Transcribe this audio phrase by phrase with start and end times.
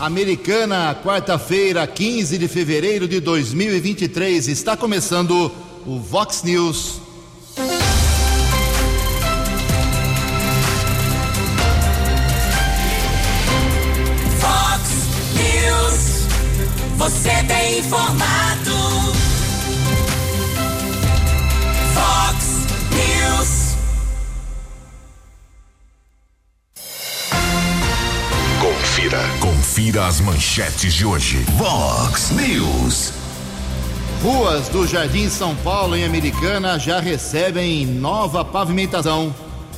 [0.00, 4.48] Americana, quarta-feira, 15 de fevereiro de 2023.
[4.48, 5.52] Está começando
[5.86, 7.02] o Vox News.
[14.38, 14.82] Vox
[15.36, 16.26] News.
[16.96, 18.49] Você tem informado.
[29.80, 31.38] Confira as manchetes de hoje.
[31.56, 33.14] Vox News.
[34.22, 39.34] Ruas do Jardim São Paulo, em Americana, já recebem nova pavimentação.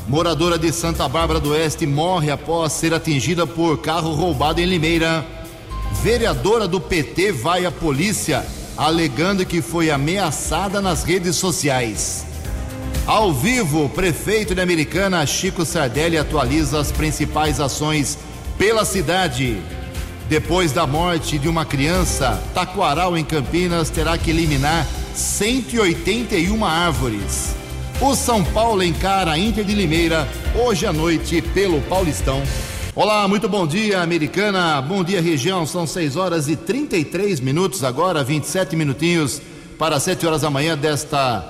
[0.09, 5.25] Moradora de Santa Bárbara do Oeste morre após ser atingida por carro roubado em Limeira.
[6.03, 8.45] Vereadora do PT vai à polícia
[8.77, 12.27] alegando que foi ameaçada nas redes sociais.
[13.07, 18.19] Ao vivo, prefeito de Americana, Chico Sardelli, atualiza as principais ações
[18.59, 19.63] pela cidade.
[20.33, 27.55] Depois da morte de uma criança, Taquaral, em Campinas, terá que eliminar 181 árvores.
[28.01, 32.43] O São Paulo encara a Inter de Limeira hoje à noite pelo Paulistão.
[32.95, 34.81] Olá, muito bom dia, americana.
[34.81, 35.67] Bom dia, região.
[35.67, 39.39] São 6 horas e 33 minutos agora, 27 minutinhos
[39.79, 41.45] para 7 horas da manhã desta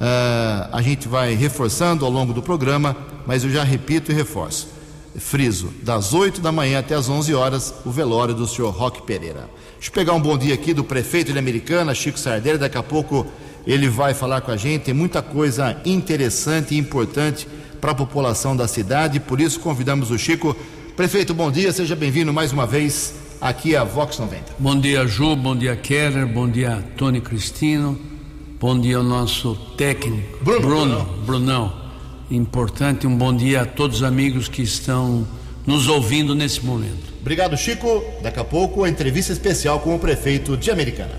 [0.01, 2.95] Uh, a gente vai reforçando ao longo do programa,
[3.27, 4.69] mas eu já repito e reforço.
[5.17, 9.49] Friso, das 8 da manhã até as 11 horas, o velório do senhor Roque Pereira.
[9.75, 12.59] Deixa eu pegar um bom dia aqui do prefeito de Americana, Chico Sardelli.
[12.59, 13.27] Daqui a pouco
[13.71, 14.83] ele vai falar com a gente.
[14.83, 17.47] Tem muita coisa interessante e importante
[17.81, 20.57] para a população da cidade, por isso convidamos o Chico.
[20.97, 24.57] Prefeito, bom dia, seja bem-vindo mais uma vez aqui a Vox 90.
[24.59, 27.99] Bom dia, Ju, bom dia, Keller, bom dia, Tony Cristino,
[28.59, 31.81] bom dia ao nosso técnico, Bruno, Bruno Brunão.
[32.31, 35.27] Importante, um bom dia a todos os amigos que estão
[35.67, 37.13] nos ouvindo nesse momento.
[37.21, 38.05] Obrigado, Chico.
[38.23, 41.15] Daqui a pouco, a entrevista especial com o prefeito de Americana.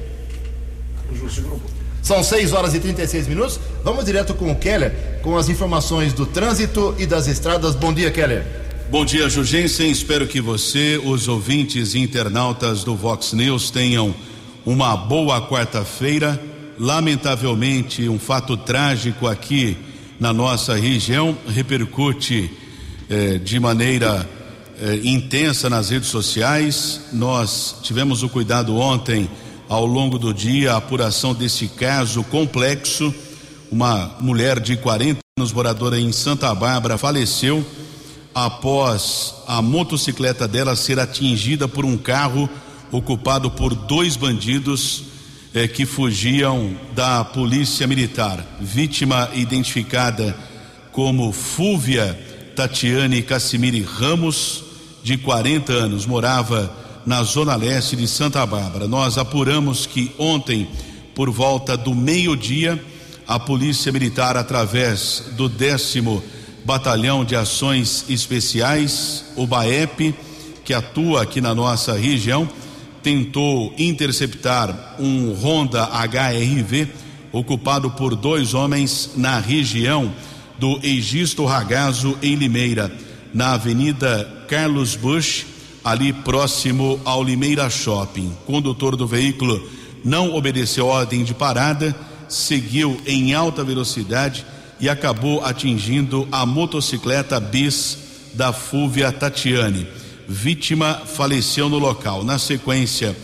[2.01, 3.59] São 6 horas e 36 minutos.
[3.83, 7.75] Vamos direto com o Keller, com as informações do trânsito e das estradas.
[7.75, 8.43] Bom dia, Keller.
[8.89, 9.89] Bom dia, Jugensen.
[9.89, 14.13] Espero que você, os ouvintes e internautas do Vox News tenham
[14.65, 16.41] uma boa quarta-feira.
[16.77, 19.77] Lamentavelmente, um fato trágico aqui
[20.19, 22.51] na nossa região repercute
[23.09, 24.27] eh, de maneira
[24.81, 27.01] eh, intensa nas redes sociais.
[27.13, 29.29] Nós tivemos o cuidado ontem,
[29.71, 33.15] ao longo do dia, a apuração desse caso complexo.
[33.71, 37.65] Uma mulher de 40 anos, moradora em Santa Bárbara, faleceu
[38.35, 42.49] após a motocicleta dela ser atingida por um carro
[42.91, 45.03] ocupado por dois bandidos
[45.53, 48.45] eh, que fugiam da polícia militar.
[48.59, 50.35] Vítima identificada
[50.91, 52.19] como Fúvia
[52.57, 54.65] Tatiane Cassimiri Ramos,
[55.01, 58.87] de 40 anos, morava na zona leste de Santa Bárbara.
[58.87, 60.67] Nós apuramos que ontem,
[61.15, 62.83] por volta do meio-dia,
[63.27, 66.23] a Polícia Militar, através do décimo
[66.65, 70.13] Batalhão de Ações Especiais, o BAEP,
[70.63, 72.47] que atua aqui na nossa região,
[73.01, 76.87] tentou interceptar um Honda HRV
[77.31, 80.13] ocupado por dois homens na região
[80.59, 82.91] do Egisto Ragazo, em Limeira,
[83.33, 85.45] na Avenida Carlos Bush,
[85.83, 88.31] ali próximo ao Limeira Shopping.
[88.45, 89.61] Condutor do veículo
[90.03, 91.95] não obedeceu ordem de parada,
[92.27, 94.45] seguiu em alta velocidade
[94.79, 97.97] e acabou atingindo a motocicleta bis
[98.33, 99.87] da Fúvia Tatiane.
[100.27, 102.23] Vítima faleceu no local.
[102.23, 103.15] Na sequência,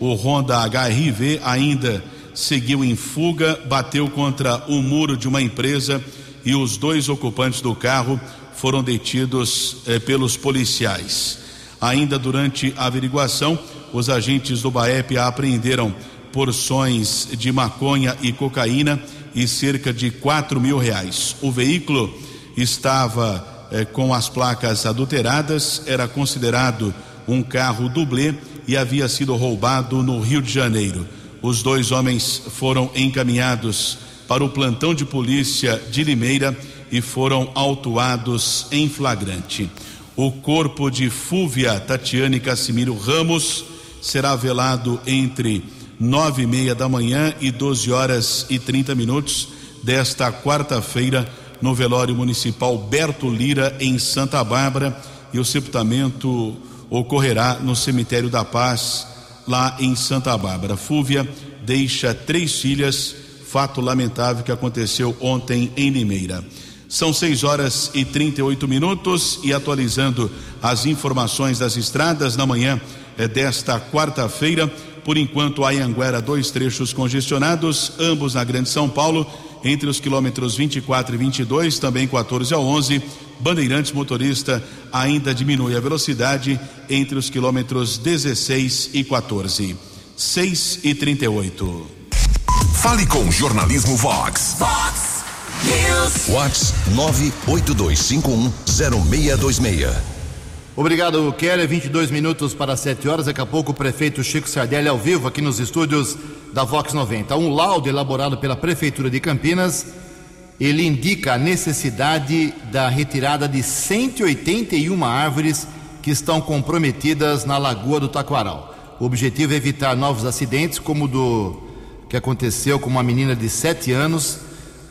[0.00, 2.02] o Honda HRV ainda
[2.34, 6.02] seguiu em fuga, bateu contra o muro de uma empresa
[6.44, 8.20] e os dois ocupantes do carro
[8.56, 11.43] foram detidos eh, pelos policiais.
[11.84, 13.58] Ainda durante a averiguação,
[13.92, 15.94] os agentes do BAEP apreenderam
[16.32, 18.98] porções de maconha e cocaína
[19.34, 21.36] e cerca de quatro mil reais.
[21.42, 22.10] O veículo
[22.56, 26.94] estava eh, com as placas adulteradas, era considerado
[27.28, 28.32] um carro dublê
[28.66, 31.06] e havia sido roubado no Rio de Janeiro.
[31.42, 36.56] Os dois homens foram encaminhados para o plantão de polícia de Limeira
[36.90, 39.68] e foram autuados em flagrante.
[40.16, 43.64] O corpo de Fúvia Tatiane Cassimiro Ramos
[44.00, 45.64] será velado entre
[45.98, 49.48] nove e meia da manhã e 12 horas e 30 minutos
[49.82, 51.28] desta quarta-feira
[51.60, 54.96] no velório municipal Berto Lira em Santa Bárbara
[55.32, 56.56] e o sepultamento
[56.88, 59.08] ocorrerá no cemitério da Paz
[59.48, 60.76] lá em Santa Bárbara.
[60.76, 61.28] Fúvia
[61.64, 63.16] deixa três filhas,
[63.48, 66.44] fato lamentável que aconteceu ontem em Limeira.
[66.94, 70.30] São 6 horas e 38 minutos e atualizando
[70.62, 72.80] as informações das estradas na manhã
[73.18, 74.68] é desta quarta-feira.
[75.04, 79.26] Por enquanto, a Anhanguera, dois trechos congestionados, ambos na Grande São Paulo,
[79.64, 83.02] entre os quilômetros 24 e 22, também 14 a 11.
[83.40, 84.62] Bandeirantes motorista
[84.92, 89.76] ainda diminui a velocidade entre os quilômetros 16 e 14.
[90.16, 91.86] 6 e 38.
[92.74, 94.54] Fale com o Jornalismo Vox.
[94.60, 95.03] Vox
[96.26, 96.74] Vox
[97.46, 99.94] 982510626.
[100.76, 101.68] Obrigado, Keller.
[101.68, 103.26] 22 minutos para 7 horas.
[103.26, 106.16] Daqui a pouco o prefeito Chico Sardelli ao vivo aqui nos estúdios
[106.52, 107.36] da Vox 90.
[107.36, 109.86] Um laudo elaborado pela Prefeitura de Campinas.
[110.58, 115.68] Ele indica a necessidade da retirada de 181 árvores
[116.02, 118.74] que estão comprometidas na Lagoa do Taquaral.
[118.98, 121.62] O objetivo é evitar novos acidentes, como o do
[122.08, 124.38] que aconteceu com uma menina de 7 anos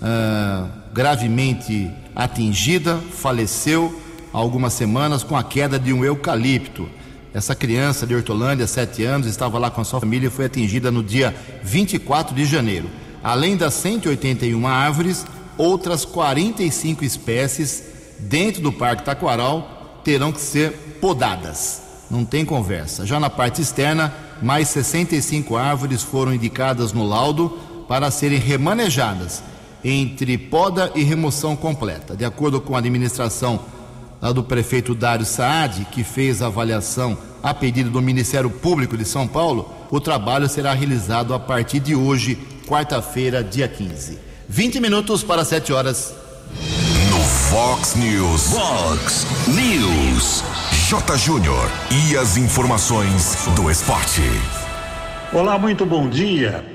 [0.06, 4.02] ah, gravemente atingida, faleceu
[4.34, 6.90] há algumas semanas com a queda de um eucalipto.
[7.34, 10.92] Essa criança de Hortolândia, 7 anos, estava lá com a sua família e foi atingida
[10.92, 11.34] no dia
[11.64, 12.90] 24 de janeiro.
[13.24, 15.26] Além das 181 árvores,
[15.58, 17.86] outras 45 espécies
[18.20, 21.82] dentro do Parque Taquaral terão que ser podadas.
[22.12, 23.06] Não tem conversa.
[23.06, 27.58] Já na parte externa, mais 65 árvores foram indicadas no laudo
[27.88, 29.42] para serem remanejadas
[29.84, 32.16] entre poda e remoção completa.
[32.16, 33.60] De acordo com a administração
[34.34, 39.28] do prefeito Dário Saad, que fez a avaliação a pedido do Ministério Público de São
[39.28, 44.18] Paulo, o trabalho será realizado a partir de hoje, quarta-feira, dia 15.
[44.48, 46.14] 20 minutos para 7 horas.
[47.10, 48.54] No Fox News.
[48.54, 50.44] Fox News.
[50.90, 51.18] J.
[51.18, 51.70] Júnior.
[51.92, 54.22] E as informações do esporte.
[55.34, 56.73] Olá, muito bom dia.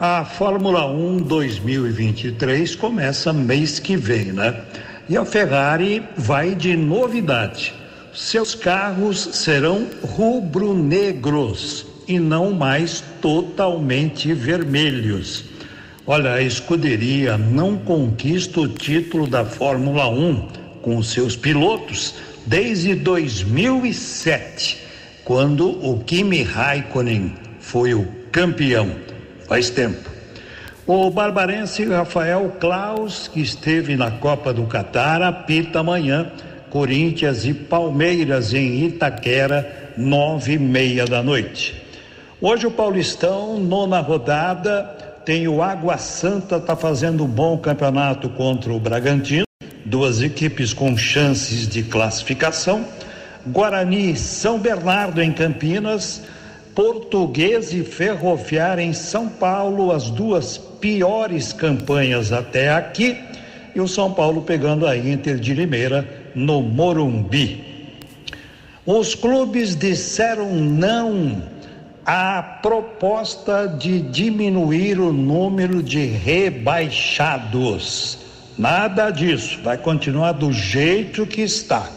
[0.00, 4.62] A Fórmula 1 2023 começa mês que vem, né?
[5.08, 7.74] E a Ferrari vai de novidade.
[8.14, 15.46] Seus carros serão rubro-negros e não mais totalmente vermelhos.
[16.06, 20.48] Olha, a escuderia não conquista o título da Fórmula 1
[20.80, 22.14] com seus pilotos
[22.46, 24.78] desde 2007,
[25.24, 29.17] quando o Kimi Raikkonen foi o campeão.
[29.48, 30.10] Faz tempo.
[30.86, 36.30] O barbarense Rafael Klaus, que esteve na Copa do Catar, apita amanhã
[36.68, 41.82] Corinthians e Palmeiras em Itaquera, nove e meia da noite.
[42.42, 44.84] Hoje o Paulistão, nona rodada,
[45.24, 49.46] tem o Água Santa, tá fazendo um bom campeonato contra o Bragantino,
[49.84, 52.84] duas equipes com chances de classificação.
[53.46, 56.22] Guarani São Bernardo em Campinas
[56.78, 63.18] Português e Ferroviária em São Paulo, as duas piores campanhas até aqui.
[63.74, 67.64] E o São Paulo pegando a Inter de Limeira no Morumbi.
[68.86, 71.42] Os clubes disseram não
[72.06, 78.18] à proposta de diminuir o número de rebaixados.
[78.56, 81.90] Nada disso, vai continuar do jeito que está.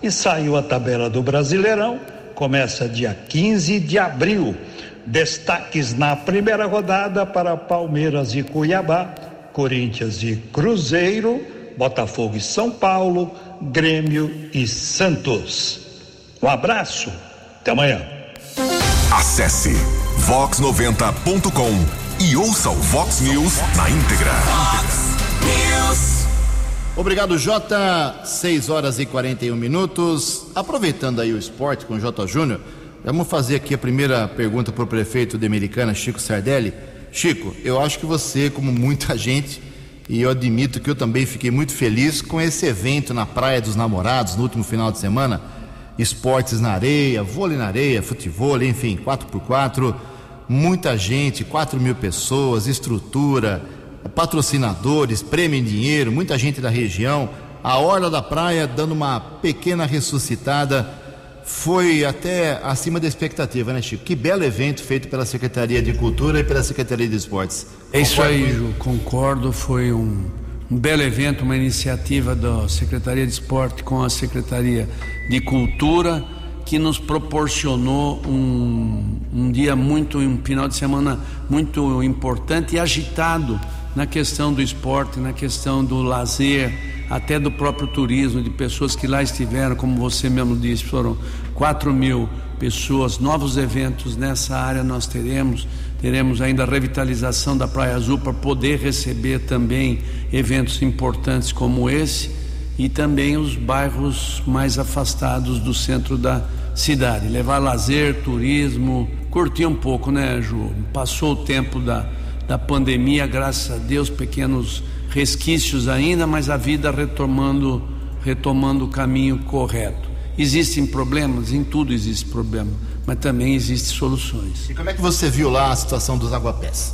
[0.00, 1.98] E saiu a tabela do Brasileirão
[2.40, 4.56] começa dia 15 de abril.
[5.04, 9.14] Destaques na primeira rodada para Palmeiras e Cuiabá,
[9.52, 11.44] Corinthians e Cruzeiro,
[11.76, 13.30] Botafogo e São Paulo,
[13.60, 15.80] Grêmio e Santos.
[16.42, 17.12] Um abraço,
[17.60, 18.00] até amanhã.
[19.12, 19.74] Acesse
[20.20, 24.32] vox90.com e ouça o Vox News na íntegra.
[27.00, 28.20] Obrigado, Jota.
[28.24, 30.48] 6 horas e 41 minutos.
[30.54, 32.60] Aproveitando aí o esporte com o Jota Júnior,
[33.02, 36.74] vamos fazer aqui a primeira pergunta para o prefeito de Americana, Chico Sardelli.
[37.10, 39.62] Chico, eu acho que você, como muita gente,
[40.10, 43.74] e eu admito que eu também fiquei muito feliz com esse evento na Praia dos
[43.74, 45.40] Namorados no último final de semana.
[45.98, 49.94] Esportes na areia, vôlei na areia, futebol, enfim, 4x4.
[50.46, 57.28] Muita gente, 4 mil pessoas, estrutura patrocinadores, prêmio em dinheiro, muita gente da região.
[57.62, 60.98] A Orla da Praia dando uma pequena ressuscitada.
[61.44, 64.04] Foi até acima da expectativa, né, Chico?
[64.04, 67.66] Que belo evento feito pela Secretaria de Cultura e pela Secretaria de Esportes.
[67.92, 69.52] É isso aí, Ju, concordo.
[69.52, 70.26] Foi um,
[70.70, 74.88] um belo evento, uma iniciativa da Secretaria de Esporte com a Secretaria
[75.28, 76.24] de Cultura
[76.64, 83.58] que nos proporcionou um, um dia muito, um final de semana muito importante e agitado
[83.94, 86.72] na questão do esporte, na questão do lazer,
[87.10, 91.18] até do próprio turismo, de pessoas que lá estiveram, como você mesmo disse, foram
[91.54, 92.28] 4 mil
[92.58, 95.66] pessoas, novos eventos nessa área nós teremos,
[96.00, 100.00] teremos ainda a revitalização da Praia Azul para poder receber também
[100.32, 102.30] eventos importantes como esse
[102.78, 106.44] e também os bairros mais afastados do centro da
[106.74, 110.70] cidade, levar lazer, turismo, curtir um pouco, né, Ju?
[110.92, 112.06] Passou o tempo da
[112.50, 117.80] da pandemia, graças a Deus, pequenos resquícios ainda, mas a vida retomando,
[118.24, 120.10] retomando o caminho correto.
[120.36, 122.72] Existem problemas, em tudo existe problema,
[123.06, 124.68] mas também existem soluções.
[124.68, 126.92] E como é que você viu lá a situação dos aguapés?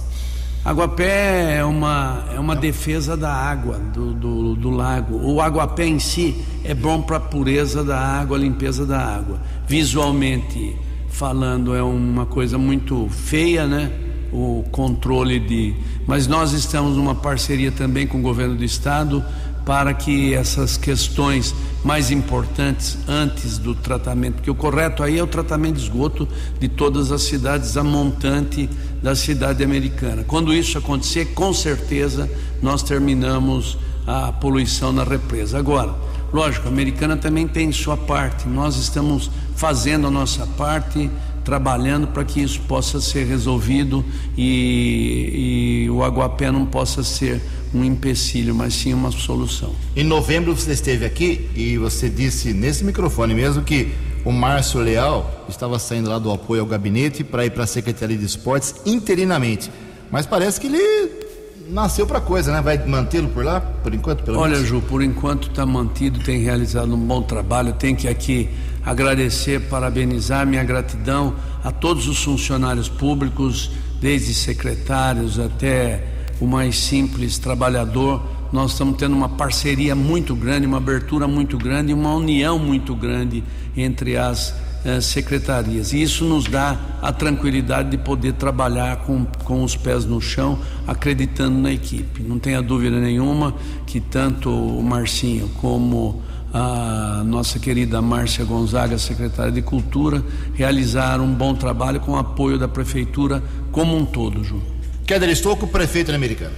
[0.62, 5.16] Aguapé é uma, é uma defesa da água, do, do, do lago.
[5.22, 9.40] O aguapé em si é bom para a pureza da água, a limpeza da água.
[9.66, 10.76] Visualmente
[11.08, 14.05] falando, é uma coisa muito feia, né?
[14.32, 15.74] O controle de.
[16.06, 19.24] Mas nós estamos numa parceria também com o governo do estado
[19.66, 21.52] para que essas questões
[21.84, 26.28] mais importantes antes do tratamento, porque o correto aí é o tratamento de esgoto
[26.60, 28.70] de todas as cidades, a montante
[29.02, 30.22] da cidade americana.
[30.22, 32.30] Quando isso acontecer, com certeza
[32.62, 35.58] nós terminamos a poluição na represa.
[35.58, 35.96] Agora,
[36.32, 41.10] lógico, a americana também tem sua parte, nós estamos fazendo a nossa parte
[41.46, 44.04] trabalhando para que isso possa ser resolvido
[44.36, 47.40] e, e o Aguapé não possa ser
[47.72, 49.72] um empecilho, mas sim uma solução.
[49.94, 53.92] Em novembro você esteve aqui e você disse nesse microfone mesmo que
[54.24, 58.18] o Márcio Leal estava saindo lá do apoio ao gabinete para ir para a Secretaria
[58.18, 59.70] de Esportes interinamente.
[60.10, 61.26] Mas parece que ele
[61.70, 62.60] nasceu para coisa, né?
[62.60, 64.68] Vai mantê-lo por lá, por enquanto, pelo Olha, menos?
[64.68, 67.72] Ju, por enquanto está mantido, tem realizado um bom trabalho.
[67.72, 68.48] Tem que aqui
[68.86, 76.04] agradecer, parabenizar minha gratidão a todos os funcionários públicos, desde secretários até
[76.40, 78.22] o mais simples trabalhador.
[78.52, 83.42] Nós estamos tendo uma parceria muito grande, uma abertura muito grande, uma união muito grande
[83.76, 85.92] entre as eh, secretarias.
[85.92, 90.60] E isso nos dá a tranquilidade de poder trabalhar com, com os pés no chão,
[90.86, 92.22] acreditando na equipe.
[92.22, 93.52] Não tenha dúvida nenhuma
[93.84, 100.24] que tanto o Marcinho como a nossa querida Márcia Gonzaga, secretária de Cultura,
[100.54, 104.62] realizaram um bom trabalho com o apoio da prefeitura como um todo, Ju.
[105.06, 106.54] Keller Estouco, prefeito americano.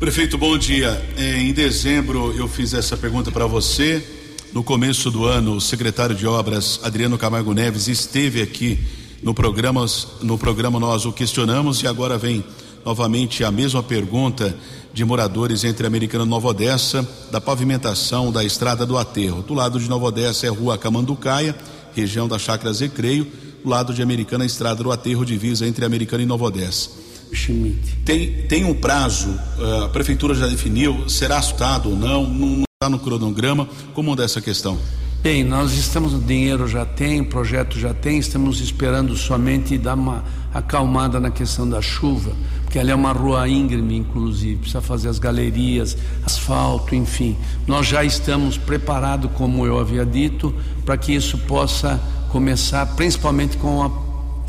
[0.00, 1.00] Prefeito, bom dia.
[1.16, 4.04] É, em dezembro eu fiz essa pergunta para você.
[4.52, 8.78] No começo do ano, o secretário de Obras, Adriano Camargo Neves, esteve aqui
[9.22, 9.86] no programa,
[10.20, 12.44] no programa nós o questionamos e agora vem
[12.84, 14.54] novamente a mesma pergunta
[14.92, 19.42] de moradores entre Americana e Nova Odessa, da pavimentação da estrada do Aterro.
[19.42, 21.56] Do lado de Nova Odessa é a rua Camanducaia,
[21.94, 23.26] região da Chácara Recreio.
[23.62, 26.90] Do lado de Americana, a estrada do Aterro, divisa entre Americana e Nova Odessa.
[27.32, 27.96] Schmidt.
[28.04, 32.28] Tem, tem um prazo, uh, a prefeitura já definiu, será assustado ou não?
[32.28, 33.68] Não está no cronograma.
[33.94, 34.78] Como anda essa questão?
[35.22, 39.94] Bem, nós estamos, o dinheiro já tem, o projeto já tem, estamos esperando somente dar
[39.94, 42.32] uma acalmada na questão da chuva,
[42.64, 47.36] porque ela é uma rua íngreme, inclusive, precisa fazer as galerias, asfalto, enfim.
[47.68, 50.52] Nós já estamos preparados, como eu havia dito,
[50.84, 53.90] para que isso possa começar, principalmente com a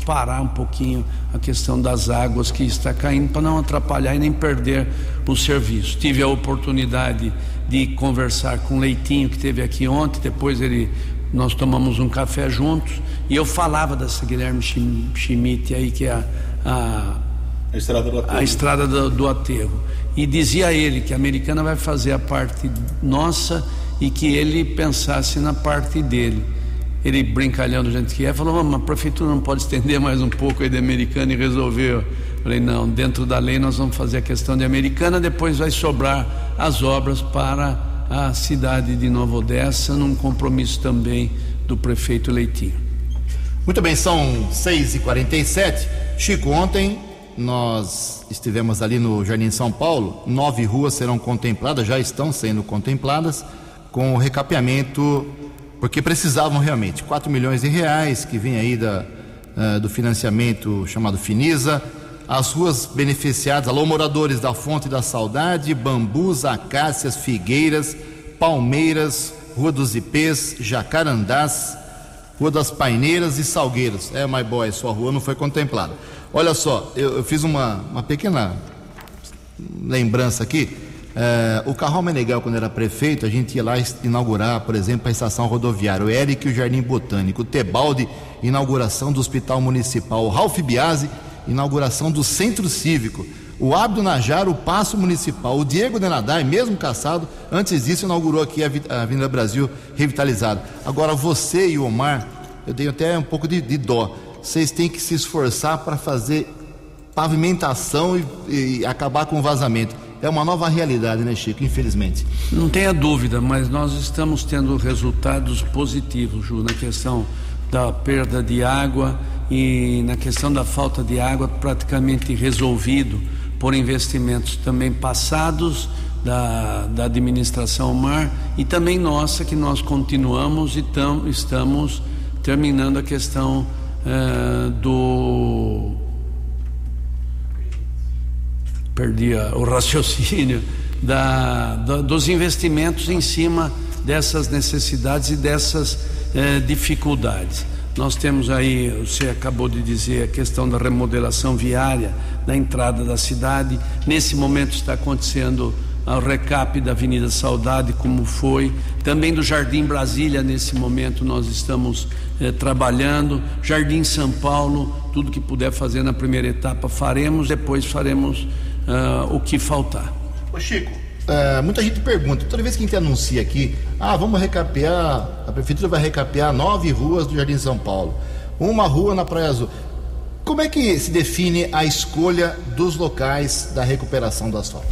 [0.04, 4.32] parar um pouquinho a questão das águas que está caindo para não atrapalhar e nem
[4.32, 4.88] perder
[5.26, 5.96] o serviço.
[5.98, 7.32] Tive a oportunidade de
[7.96, 10.88] conversar com o Leitinho que teve aqui ontem, depois ele
[11.32, 16.24] nós tomamos um café juntos e eu falava dessa Guilherme Schmidt aí que é a,
[16.64, 17.16] a,
[17.72, 18.38] a estrada do aterro.
[18.38, 19.80] A estrada do, do aterro.
[20.16, 22.70] E dizia ele que a americana vai fazer a parte
[23.02, 23.66] nossa
[24.00, 26.54] e que ele pensasse na parte dele
[27.04, 30.30] ele brincalhando do jeito que é, falou, mas a prefeitura não pode estender mais um
[30.30, 32.02] pouco aí de americana e resolver.
[32.42, 36.26] Falei, não, dentro da lei nós vamos fazer a questão de americana, depois vai sobrar
[36.58, 41.30] as obras para a cidade de Nova Odessa, num compromisso também
[41.66, 42.74] do prefeito Leitinho.
[43.64, 45.86] Muito bem, são 6h47.
[46.18, 46.98] Chico, ontem
[47.36, 53.44] nós estivemos ali no Jardim São Paulo, nove ruas serão contempladas, já estão sendo contempladas,
[53.90, 55.26] com o recapeamento
[55.80, 59.04] porque precisavam realmente 4 milhões de reais que vem aí da,
[59.54, 61.82] uh, do financiamento chamado Finisa.
[62.26, 67.94] As ruas beneficiadas, alô moradores da Fonte da Saudade, Bambus, Acácias, Figueiras,
[68.38, 71.76] Palmeiras, Rua dos Ipês, Jacarandás,
[72.40, 74.10] Rua das Paineiras e Salgueiros.
[74.14, 75.92] É, my boy, sua rua não foi contemplada.
[76.32, 78.56] Olha só, eu, eu fiz uma, uma pequena
[79.82, 80.78] lembrança aqui.
[81.14, 85.10] É, o Carral Meneghel, quando era prefeito, a gente ia lá inaugurar, por exemplo, a
[85.10, 88.08] estação rodoviária, o Eric e o Jardim Botânico, o Tebaldi,
[88.42, 91.08] inauguração do Hospital Municipal, o Ralph Biasi,
[91.46, 93.26] inauguração do Centro Cívico,
[93.58, 98.62] o Abdo Najar, o Passo Municipal, o Diego Denadai, mesmo caçado, antes disso inaugurou aqui
[98.64, 100.62] a Avenida Brasil revitalizada.
[100.84, 102.26] Agora você e o Omar,
[102.66, 106.52] eu tenho até um pouco de, de dó, vocês têm que se esforçar para fazer
[107.14, 109.94] pavimentação e, e acabar com o vazamento
[110.26, 111.62] é uma nova realidade, né, Chico?
[111.62, 112.26] Infelizmente.
[112.50, 117.26] Não tenha dúvida, mas nós estamos tendo resultados positivos, Ju, na questão
[117.70, 119.18] da perda de água
[119.50, 123.20] e na questão da falta de água praticamente resolvido
[123.58, 125.88] por investimentos também passados
[126.24, 132.02] da, da administração mar e também nossa que nós continuamos e tam, estamos
[132.42, 133.66] terminando a questão
[134.04, 135.92] uh, do
[138.94, 140.62] perdi o raciocínio
[141.02, 143.72] da, da, dos investimentos em cima
[144.04, 145.98] dessas necessidades e dessas
[146.34, 147.64] eh, dificuldades.
[147.96, 152.12] Nós temos aí, você acabou de dizer, a questão da remodelação viária
[152.44, 153.78] da entrada da cidade.
[154.06, 155.72] Nesse momento está acontecendo
[156.06, 158.72] o recap da Avenida Saudade, como foi.
[159.02, 162.08] Também do Jardim Brasília, nesse momento nós estamos
[162.40, 163.40] eh, trabalhando.
[163.62, 168.46] Jardim São Paulo, tudo que puder fazer na primeira etapa faremos, depois faremos
[168.88, 170.12] uh, o que faltar.
[170.52, 170.90] Ô Chico,
[171.28, 175.52] uh, muita gente pergunta, toda vez que a gente anuncia aqui, ah, vamos recapear, a
[175.52, 178.14] prefeitura vai recapear nove ruas do Jardim São Paulo,
[178.58, 179.68] uma rua na Praia Azul.
[180.44, 184.86] Como é que se define a escolha dos locais da recuperação do asfalto?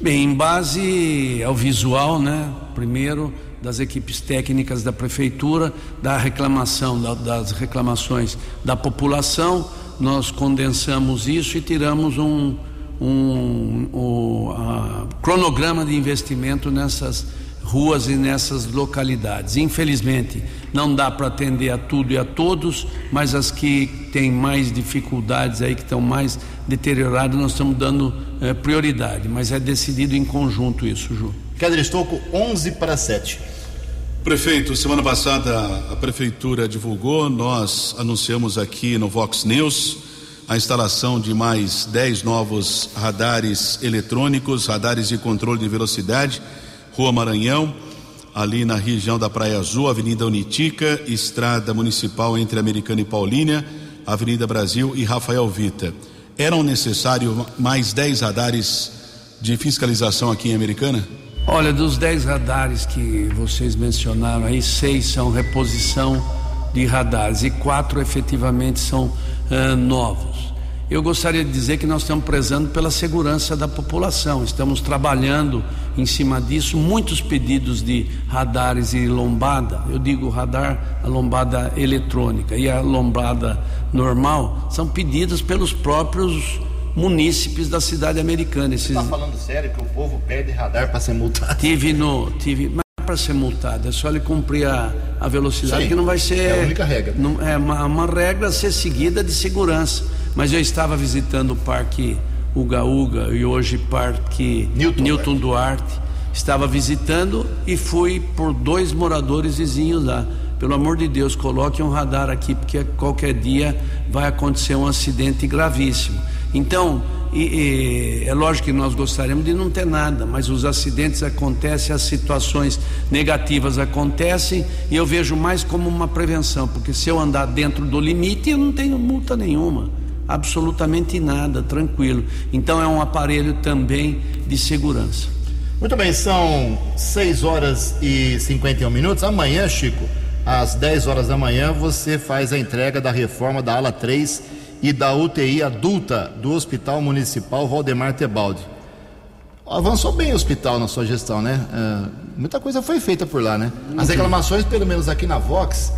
[0.00, 2.52] Bem, em base ao visual, né?
[2.74, 9.68] Primeiro, das equipes técnicas da prefeitura, da reclamação, da, das reclamações da população,
[10.00, 12.56] nós condensamos isso e tiramos um,
[13.02, 17.26] um, um cronograma de investimento nessas
[17.62, 19.56] ruas e nessas localidades.
[19.56, 24.72] Infelizmente, não dá para atender a tudo e a todos, mas as que têm mais
[24.72, 30.24] dificuldades aí, que estão mais deterioradas, nós estamos dando eh, prioridade, mas é decidido em
[30.24, 31.34] conjunto isso, Ju.
[31.78, 33.38] Estocco, 11 para 7.
[34.24, 35.60] Prefeito, semana passada
[35.90, 40.11] a prefeitura divulgou, nós anunciamos aqui no Vox News
[40.48, 46.42] a instalação de mais 10 novos radares eletrônicos, radares de controle de velocidade,
[46.92, 47.74] Rua Maranhão,
[48.34, 53.64] ali na região da Praia Azul, Avenida Unitica, Estrada Municipal entre Americana e Paulínia,
[54.06, 55.94] Avenida Brasil e Rafael Vita.
[56.36, 58.92] Eram necessários mais 10 radares
[59.40, 61.06] de fiscalização aqui em Americana?
[61.46, 66.41] Olha, dos 10 radares que vocês mencionaram aí, seis são reposição
[66.72, 69.12] de radares e quatro efetivamente são
[69.78, 70.52] novos.
[70.90, 75.64] Eu gostaria de dizer que nós estamos prezando pela segurança da população, estamos trabalhando
[75.96, 76.76] em cima disso.
[76.76, 83.58] Muitos pedidos de radares e lombada, eu digo radar, a lombada eletrônica e a lombada
[83.90, 86.60] normal, são pedidos pelos próprios
[86.94, 88.74] munícipes da cidade americana.
[88.74, 88.88] Esses...
[88.88, 91.58] Você está falando sério que o povo pede radar para ser multado?
[91.58, 92.30] Tive no.
[92.32, 92.70] Tive,
[93.12, 96.38] para ser multado, é só ele cumprir a, a velocidade Sim, que não vai ser.
[96.38, 97.14] é a única regra.
[97.14, 100.04] Não, é uma, uma regra a ser seguida de segurança.
[100.34, 102.16] Mas eu estava visitando o Parque
[102.56, 106.00] Uga Uga e hoje Parque Newton Duarte.
[106.32, 110.26] Estava visitando e fui por dois moradores vizinhos lá.
[110.58, 113.78] Pelo amor de Deus, coloque um radar aqui, porque qualquer dia
[114.10, 116.18] vai acontecer um acidente gravíssimo.
[116.54, 121.22] Então, e, e, é lógico que nós gostaríamos de não ter nada, mas os acidentes
[121.22, 122.78] acontecem, as situações
[123.10, 127.98] negativas acontecem e eu vejo mais como uma prevenção, porque se eu andar dentro do
[127.98, 129.88] limite, eu não tenho multa nenhuma,
[130.28, 132.24] absolutamente nada, tranquilo.
[132.52, 135.28] Então é um aparelho também de segurança.
[135.80, 139.24] Muito bem, são 6 horas e 51 minutos.
[139.24, 140.04] Amanhã, Chico,
[140.44, 144.42] às 10 horas da manhã, você faz a entrega da reforma da ala 3
[144.82, 148.66] e da UTI adulta do Hospital Municipal Valdemar Tebaldi.
[149.64, 151.64] Avançou bem o hospital na sua gestão, né?
[151.72, 153.72] É, muita coisa foi feita por lá, né?
[153.96, 155.92] As reclamações, pelo menos aqui na Vox,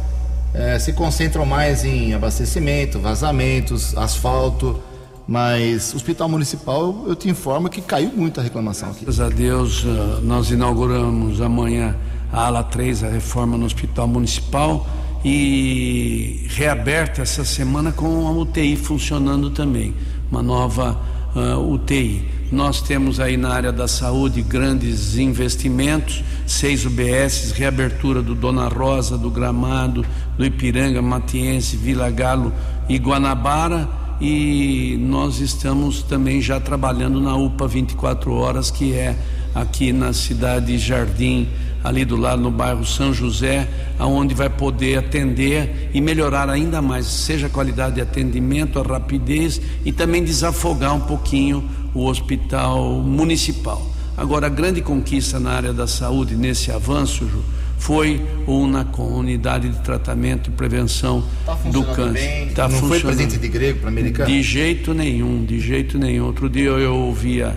[0.52, 4.80] é, se concentram mais em abastecimento, vazamentos, asfalto,
[5.26, 9.06] mas o Hospital Municipal, eu te informo que caiu muito a reclamação aqui.
[9.06, 11.96] Graças a Deus, uh, nós inauguramos amanhã
[12.30, 14.86] a ala 3, a reforma no Hospital Municipal
[15.24, 19.94] e reaberta essa semana com a UTI funcionando também,
[20.30, 21.00] uma nova
[21.34, 22.28] uh, ah, UTI.
[22.52, 29.16] Nós temos aí na área da saúde grandes investimentos, seis UBSs, reabertura do Dona Rosa,
[29.16, 30.04] do Gramado,
[30.36, 32.52] do Ipiranga, Matiense, Vila Galo
[32.88, 33.88] e Guanabara.
[34.20, 39.16] E nós estamos também já trabalhando na UPA 24 horas, que é
[39.54, 41.48] aqui na cidade Jardim
[41.84, 43.68] ali do lado no bairro São José,
[43.98, 49.60] aonde vai poder atender e melhorar ainda mais, seja a qualidade de atendimento, a rapidez
[49.84, 53.86] e também desafogar um pouquinho o hospital municipal.
[54.16, 57.42] Agora, a grande conquista na área da saúde nesse avanço, Ju,
[57.76, 62.52] foi o UNACOM, Unidade de Tratamento e Prevenção tá do Câncer.
[62.54, 64.30] Tá Não foi presente de grego para americano?
[64.30, 66.26] De jeito nenhum, de jeito nenhum.
[66.26, 67.54] Outro dia eu ouvia,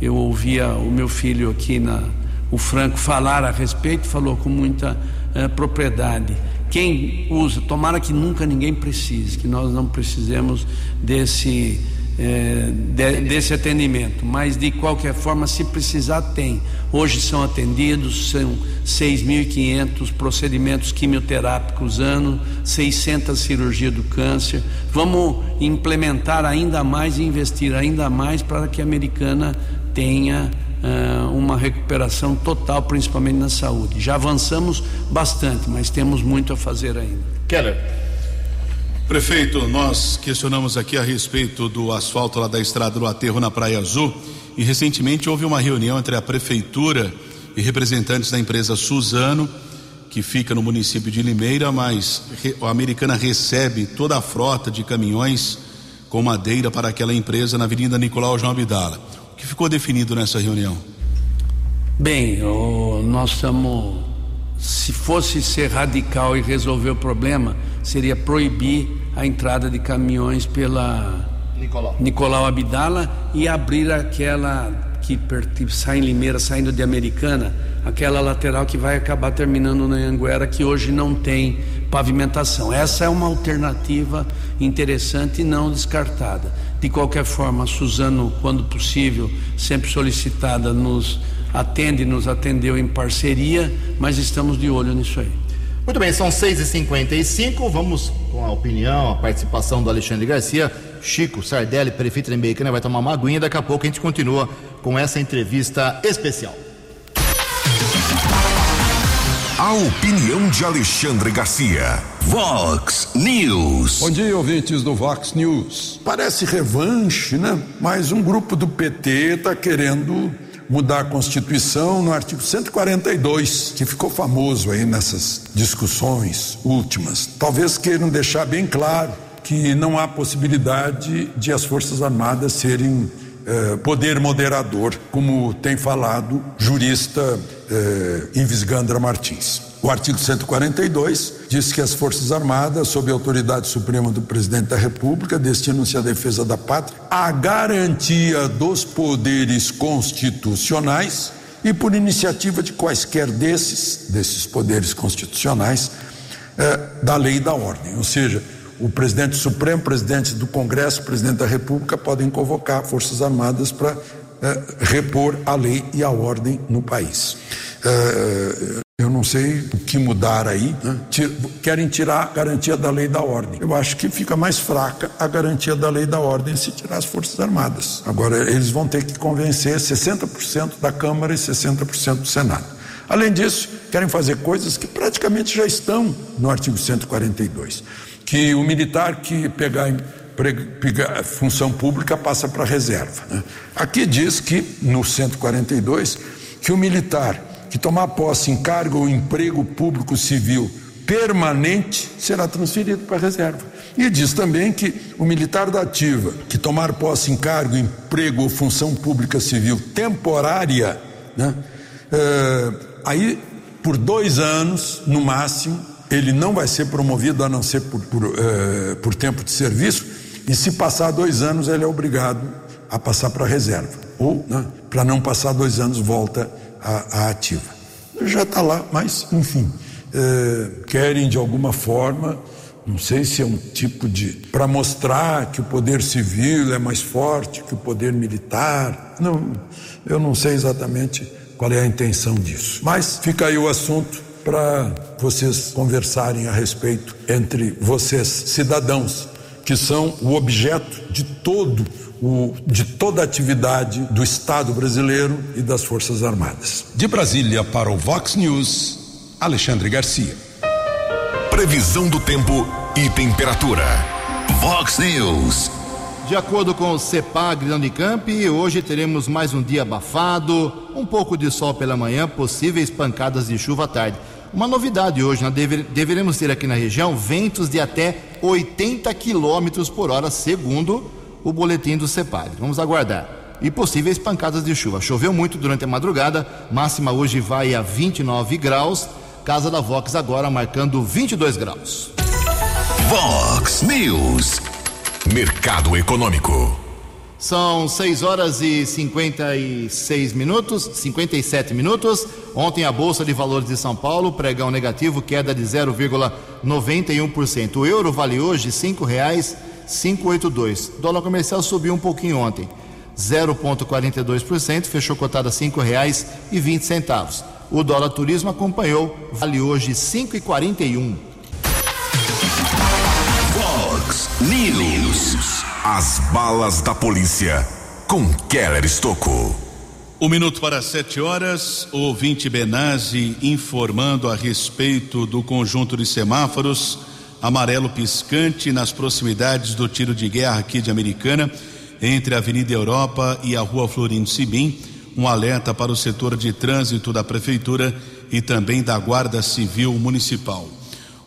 [0.00, 2.02] eu ouvia o meu filho aqui na,
[2.50, 4.96] o Franco falar a respeito, falou com muita
[5.34, 6.36] eh, propriedade.
[6.70, 10.66] Quem usa, tomara que nunca ninguém precise, que nós não precisemos
[11.02, 11.80] desse,
[12.18, 16.60] eh, de, desse atendimento, mas de qualquer forma, se precisar, tem.
[16.92, 24.62] Hoje são atendidos, são 6.500 procedimentos quimioterápicos ano, 600 cirurgias do câncer.
[24.92, 29.54] Vamos implementar ainda mais e investir ainda mais para que a americana
[29.92, 30.50] tenha
[30.82, 34.00] uh, uma recuperação total, principalmente na saúde.
[34.00, 37.24] Já avançamos bastante, mas temos muito a fazer ainda.
[37.48, 37.76] Keller.
[39.08, 43.78] Prefeito, nós questionamos aqui a respeito do asfalto lá da estrada do Aterro na Praia
[43.78, 44.12] Azul
[44.56, 47.12] e recentemente houve uma reunião entre a prefeitura
[47.56, 49.48] e representantes da empresa Suzano,
[50.10, 52.22] que fica no município de Limeira, mas
[52.60, 55.58] a americana recebe toda a frota de caminhões
[56.08, 59.00] com madeira para aquela empresa na Avenida Nicolau João Abdala
[59.36, 60.76] que ficou definido nessa reunião?
[61.98, 62.38] Bem,
[63.04, 64.04] nós estamos.
[64.58, 71.28] Se fosse ser radical e resolver o problema, seria proibir a entrada de caminhões pela
[71.58, 75.18] Nicolau, Nicolau Abdala e abrir aquela que
[75.68, 80.64] sai em Limeira, saindo de Americana, aquela lateral que vai acabar terminando na Anguera, que
[80.64, 82.72] hoje não tem pavimentação.
[82.72, 84.26] Essa é uma alternativa
[84.58, 86.52] interessante e não descartada.
[86.80, 91.20] De qualquer forma, Suzano, quando possível, sempre solicitada, nos
[91.52, 95.30] atende, nos atendeu em parceria, mas estamos de olho nisso aí.
[95.86, 97.70] Muito bem, são 6h55.
[97.70, 100.70] Vamos com a opinião, a participação do Alexandre Garcia.
[101.00, 103.38] Chico Sardelli, prefeito de Americana, vai tomar uma aguinha.
[103.38, 104.48] Daqui a pouco a gente continua
[104.82, 106.65] com essa entrevista especial.
[109.66, 112.00] A opinião de Alexandre Garcia.
[112.20, 113.98] Vox News.
[113.98, 116.00] Bom dia, ouvintes do Vox News.
[116.04, 117.60] Parece revanche, né?
[117.80, 120.32] Mas um grupo do PT está querendo
[120.70, 127.26] mudar a Constituição no artigo 142, que ficou famoso aí nessas discussões últimas.
[127.36, 133.10] Talvez queiram deixar bem claro que não há possibilidade de as Forças Armadas serem
[133.44, 137.36] eh, poder moderador, como tem falado jurista
[137.70, 139.62] eh, Martins.
[139.82, 144.76] O artigo 142 diz que as Forças Armadas, sob a autoridade suprema do presidente da
[144.76, 152.72] República, destinam-se à defesa da pátria, à garantia dos poderes constitucionais e por iniciativa de
[152.72, 155.90] quaisquer desses, desses poderes constitucionais,
[156.58, 157.96] eh, da lei e da ordem.
[157.96, 158.42] Ou seja,
[158.78, 163.96] o presidente Supremo, presidente do Congresso, presidente da República podem convocar Forças Armadas para
[164.42, 167.36] eh, repor a lei e a ordem no país.
[167.84, 170.74] Eh, Eu não sei o que mudar aí.
[170.82, 170.98] Né?
[171.62, 173.60] Querem tirar a garantia da lei da ordem.
[173.60, 177.04] Eu acho que fica mais fraca a garantia da lei da ordem se tirar as
[177.04, 178.02] Forças Armadas.
[178.06, 182.64] Agora, eles vão ter que convencer 60% da Câmara e 60% do Senado.
[183.06, 187.84] Além disso, querem fazer coisas que praticamente já estão no artigo 142.
[188.24, 189.94] Que o militar que pegar
[191.24, 193.22] função pública passa para reserva.
[193.30, 193.42] Né?
[193.74, 196.18] Aqui diz que, no 142,
[196.60, 200.70] que o militar que tomar posse em cargo ou emprego público civil
[201.06, 203.58] permanente será transferido para a reserva.
[203.96, 208.48] E diz também que o militar da ativa que tomar posse em cargo, emprego ou
[208.48, 211.00] função pública civil temporária,
[211.36, 211.54] né,
[212.12, 212.72] é,
[213.04, 213.38] aí
[213.82, 218.34] por dois anos, no máximo, ele não vai ser promovido a não ser por, por,
[218.36, 220.04] é, por tempo de serviço,
[220.48, 222.40] e se passar dois anos, ele é obrigado
[222.90, 223.88] a passar para reserva.
[224.18, 226.48] Ou, né, para não passar dois anos, volta
[226.80, 227.74] a ativa.
[228.22, 229.70] Já está lá, mas, enfim,
[230.14, 232.38] é, querem de alguma forma,
[232.86, 234.28] não sei se é um tipo de.
[234.52, 239.16] para mostrar que o poder civil é mais forte que o poder militar.
[239.18, 239.52] Não,
[240.06, 242.80] eu não sei exatamente qual é a intenção disso.
[242.84, 249.28] Mas fica aí o assunto para vocês conversarem a respeito entre vocês, cidadãos,
[249.66, 251.84] que são o objeto de todo
[252.22, 256.86] o, de toda a atividade do Estado brasileiro e das Forças Armadas.
[256.94, 260.34] De Brasília para o Vox News, Alexandre Garcia.
[261.50, 263.84] Previsão do tempo e temperatura.
[264.60, 265.70] Vox News.
[266.28, 271.36] De acordo com o CEPAG da Unicamp, hoje teremos mais um dia abafado, um pouco
[271.36, 274.18] de sol pela manhã, possíveis pancadas de chuva à tarde.
[274.56, 279.90] Uma novidade hoje, nós dever, deveremos ter aqui na região ventos de até 80 quilômetros
[279.90, 281.10] por hora, segundo
[281.44, 282.52] o boletim do CEPAD.
[282.58, 283.28] Vamos aguardar.
[283.60, 284.98] E possíveis pancadas de chuva.
[284.98, 289.06] Choveu muito durante a madrugada, máxima hoje vai a 29 graus.
[289.44, 292.12] Casa da Vox agora marcando 22 graus.
[293.10, 294.58] Vox News.
[295.34, 296.85] Mercado Econômico.
[297.38, 302.26] São 6 horas e 56 minutos, 57 minutos.
[302.54, 307.76] Ontem a Bolsa de Valores de São Paulo, pregão negativo, queda de 0,91%.
[307.76, 310.92] O euro vale hoje R$ 5,00 582.
[310.98, 312.68] Dólar comercial subiu um pouquinho ontem,
[313.16, 317.44] 0,42%, fechou cotado a R$ 5,20.
[317.70, 321.16] O dólar turismo acompanhou, vale hoje 5,41.
[323.54, 325.55] Fox News.
[325.88, 327.64] As balas da polícia
[328.08, 329.54] com Keller Estocou.
[330.20, 336.98] Um minuto para sete horas, o ouvinte Benazzi informando a respeito do conjunto de semáforos
[337.40, 341.48] amarelo piscante nas proximidades do tiro de guerra aqui de Americana,
[342.02, 344.76] entre a Avenida Europa e a Rua Florindo Sibim.
[345.16, 347.94] Um alerta para o setor de trânsito da Prefeitura
[348.32, 350.68] e também da Guarda Civil Municipal.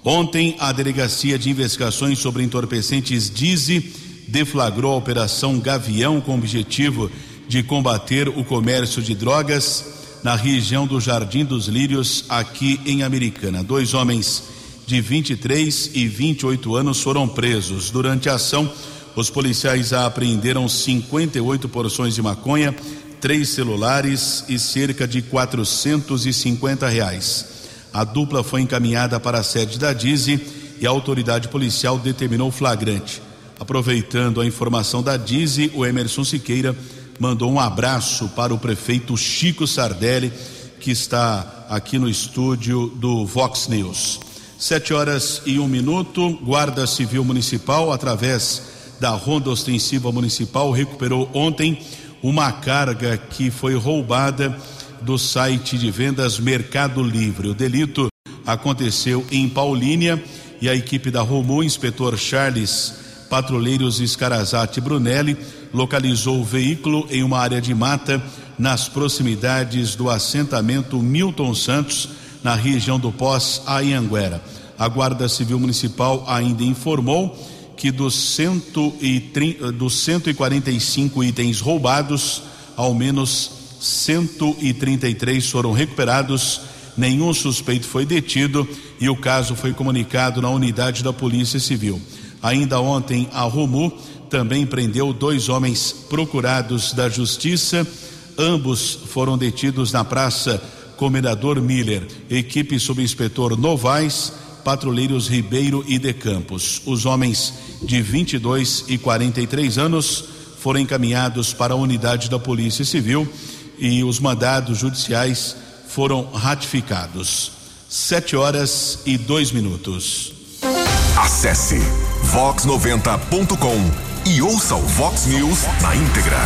[0.03, 3.98] Ontem, a Delegacia de Investigações sobre Entorpecentes DIZI
[4.29, 7.11] deflagrou a Operação Gavião com o objetivo
[7.47, 9.85] de combater o comércio de drogas
[10.23, 13.63] na região do Jardim dos Lírios, aqui em Americana.
[13.63, 14.43] Dois homens
[14.85, 17.89] de 23 e 28 anos foram presos.
[17.89, 18.71] Durante a ação,
[19.15, 22.75] os policiais apreenderam 58 porções de maconha,
[23.19, 27.45] três celulares e cerca de 450 reais.
[27.91, 30.39] A dupla foi encaminhada para a sede da Dize
[30.79, 33.28] e a autoridade policial determinou flagrante.
[33.59, 36.73] Aproveitando a informação da Dize, o Emerson Siqueira
[37.19, 40.31] mandou um abraço para o prefeito Chico Sardelli,
[40.79, 44.21] que está aqui no estúdio do Vox News.
[44.57, 48.61] Sete horas e um minuto, Guarda Civil Municipal, através
[48.97, 51.79] da Ronda Ostensiva Municipal, recuperou ontem
[52.23, 54.57] uma carga que foi roubada
[55.01, 57.49] do site de vendas Mercado Livre.
[57.49, 58.07] O delito
[58.45, 60.21] aconteceu em Paulínia
[60.61, 65.37] e a equipe da Romu, inspetor Charles Patrulheiros Escarazate Brunelli,
[65.73, 68.21] localizou o veículo em uma área de mata
[68.57, 72.09] nas proximidades do assentamento Milton Santos
[72.43, 74.41] na região do Pós Anhanguera.
[74.77, 77.37] A Guarda Civil Municipal ainda informou
[77.77, 82.41] que dos, 130, dos 145 itens roubados,
[82.75, 86.61] ao menos 133 foram recuperados,
[86.97, 88.67] nenhum suspeito foi detido
[88.99, 92.01] e o caso foi comunicado na unidade da Polícia Civil.
[92.41, 93.91] Ainda ontem, a Romu
[94.29, 97.85] também prendeu dois homens procurados da Justiça.
[98.37, 100.61] Ambos foram detidos na Praça
[100.95, 106.81] Comendador Miller, equipe subinspetor Novaes, patrulheiros Ribeiro e De Campos.
[106.85, 110.25] Os homens de 22 e 43 anos
[110.59, 113.27] foram encaminhados para a unidade da Polícia Civil
[113.77, 115.55] e os mandados judiciais
[115.87, 117.51] foram ratificados.
[117.89, 120.38] Sete horas e dois minutos.
[121.17, 121.79] Acesse
[122.33, 126.37] vox90.com e ouça o Vox News na íntegra.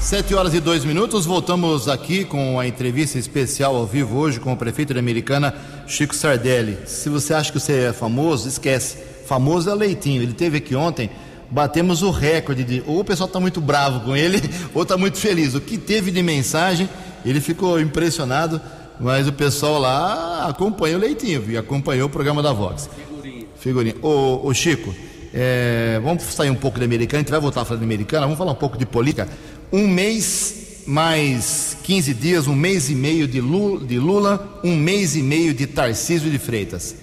[0.00, 4.52] Sete horas e dois minutos, voltamos aqui com a entrevista especial ao vivo hoje com
[4.52, 5.54] o prefeito de Americana,
[5.86, 6.78] Chico Sardelli.
[6.86, 8.98] Se você acha que você é famoso, esquece.
[9.26, 10.22] Famoso é Leitinho.
[10.22, 11.10] Ele teve aqui ontem,
[11.50, 12.82] batemos o recorde de.
[12.86, 14.42] Ou o pessoal está muito bravo com ele,
[14.74, 15.54] ou está muito feliz.
[15.54, 16.88] O que teve de mensagem,
[17.24, 18.60] ele ficou impressionado,
[19.00, 22.88] mas o pessoal lá acompanha o Leitinho e acompanhou o programa da Vox.
[22.94, 23.46] Figurinha.
[23.56, 23.96] Figurinha.
[24.02, 24.94] Ô, ô Chico,
[25.32, 28.22] é, vamos sair um pouco da americana, a gente vai voltar a falar de americana,
[28.22, 29.28] vamos falar um pouco de política.
[29.72, 35.16] Um mês mais 15 dias, um mês e meio de Lula, de Lula um mês
[35.16, 36.96] e meio de Tarcísio de Freitas.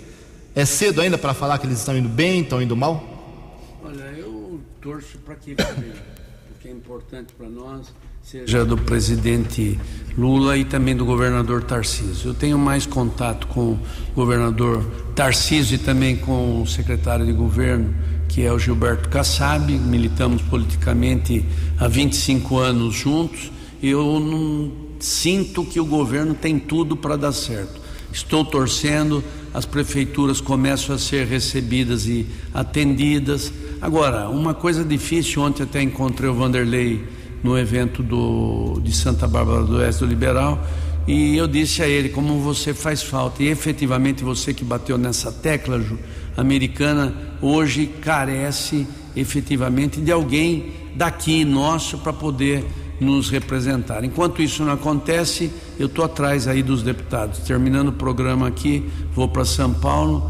[0.56, 3.04] É cedo ainda para falar que eles estão indo bem, estão indo mal?
[3.84, 5.98] Olha, eu torço para que primeiro,
[6.50, 9.80] porque é importante para nós, seja do presidente
[10.18, 12.30] Lula e também do governador Tarcísio.
[12.30, 13.80] Eu tenho mais contato com o
[14.14, 14.84] governador
[15.16, 17.94] Tarcísio e também com o secretário de governo,
[18.28, 19.72] que é o Gilberto Kassab.
[19.72, 21.46] Militamos politicamente
[21.80, 23.52] há 25 anos juntos.
[23.82, 27.82] Eu não sinto que o governo tem tudo para dar certo.
[28.14, 33.52] Estou torcendo, as prefeituras começam a ser recebidas e atendidas.
[33.82, 37.04] Agora, uma coisa difícil, ontem até encontrei o Vanderlei
[37.44, 40.64] no evento do, de Santa Bárbara do Oeste do Liberal
[41.08, 45.32] e eu disse a ele como você faz falta e efetivamente você que bateu nessa
[45.32, 45.98] tecla Ju,
[46.38, 52.64] americana hoje carece efetivamente de alguém daqui nosso para poder
[53.00, 54.04] nos representar.
[54.04, 57.40] Enquanto isso não acontece, eu estou atrás aí dos deputados.
[57.40, 60.30] Terminando o programa aqui, vou para São Paulo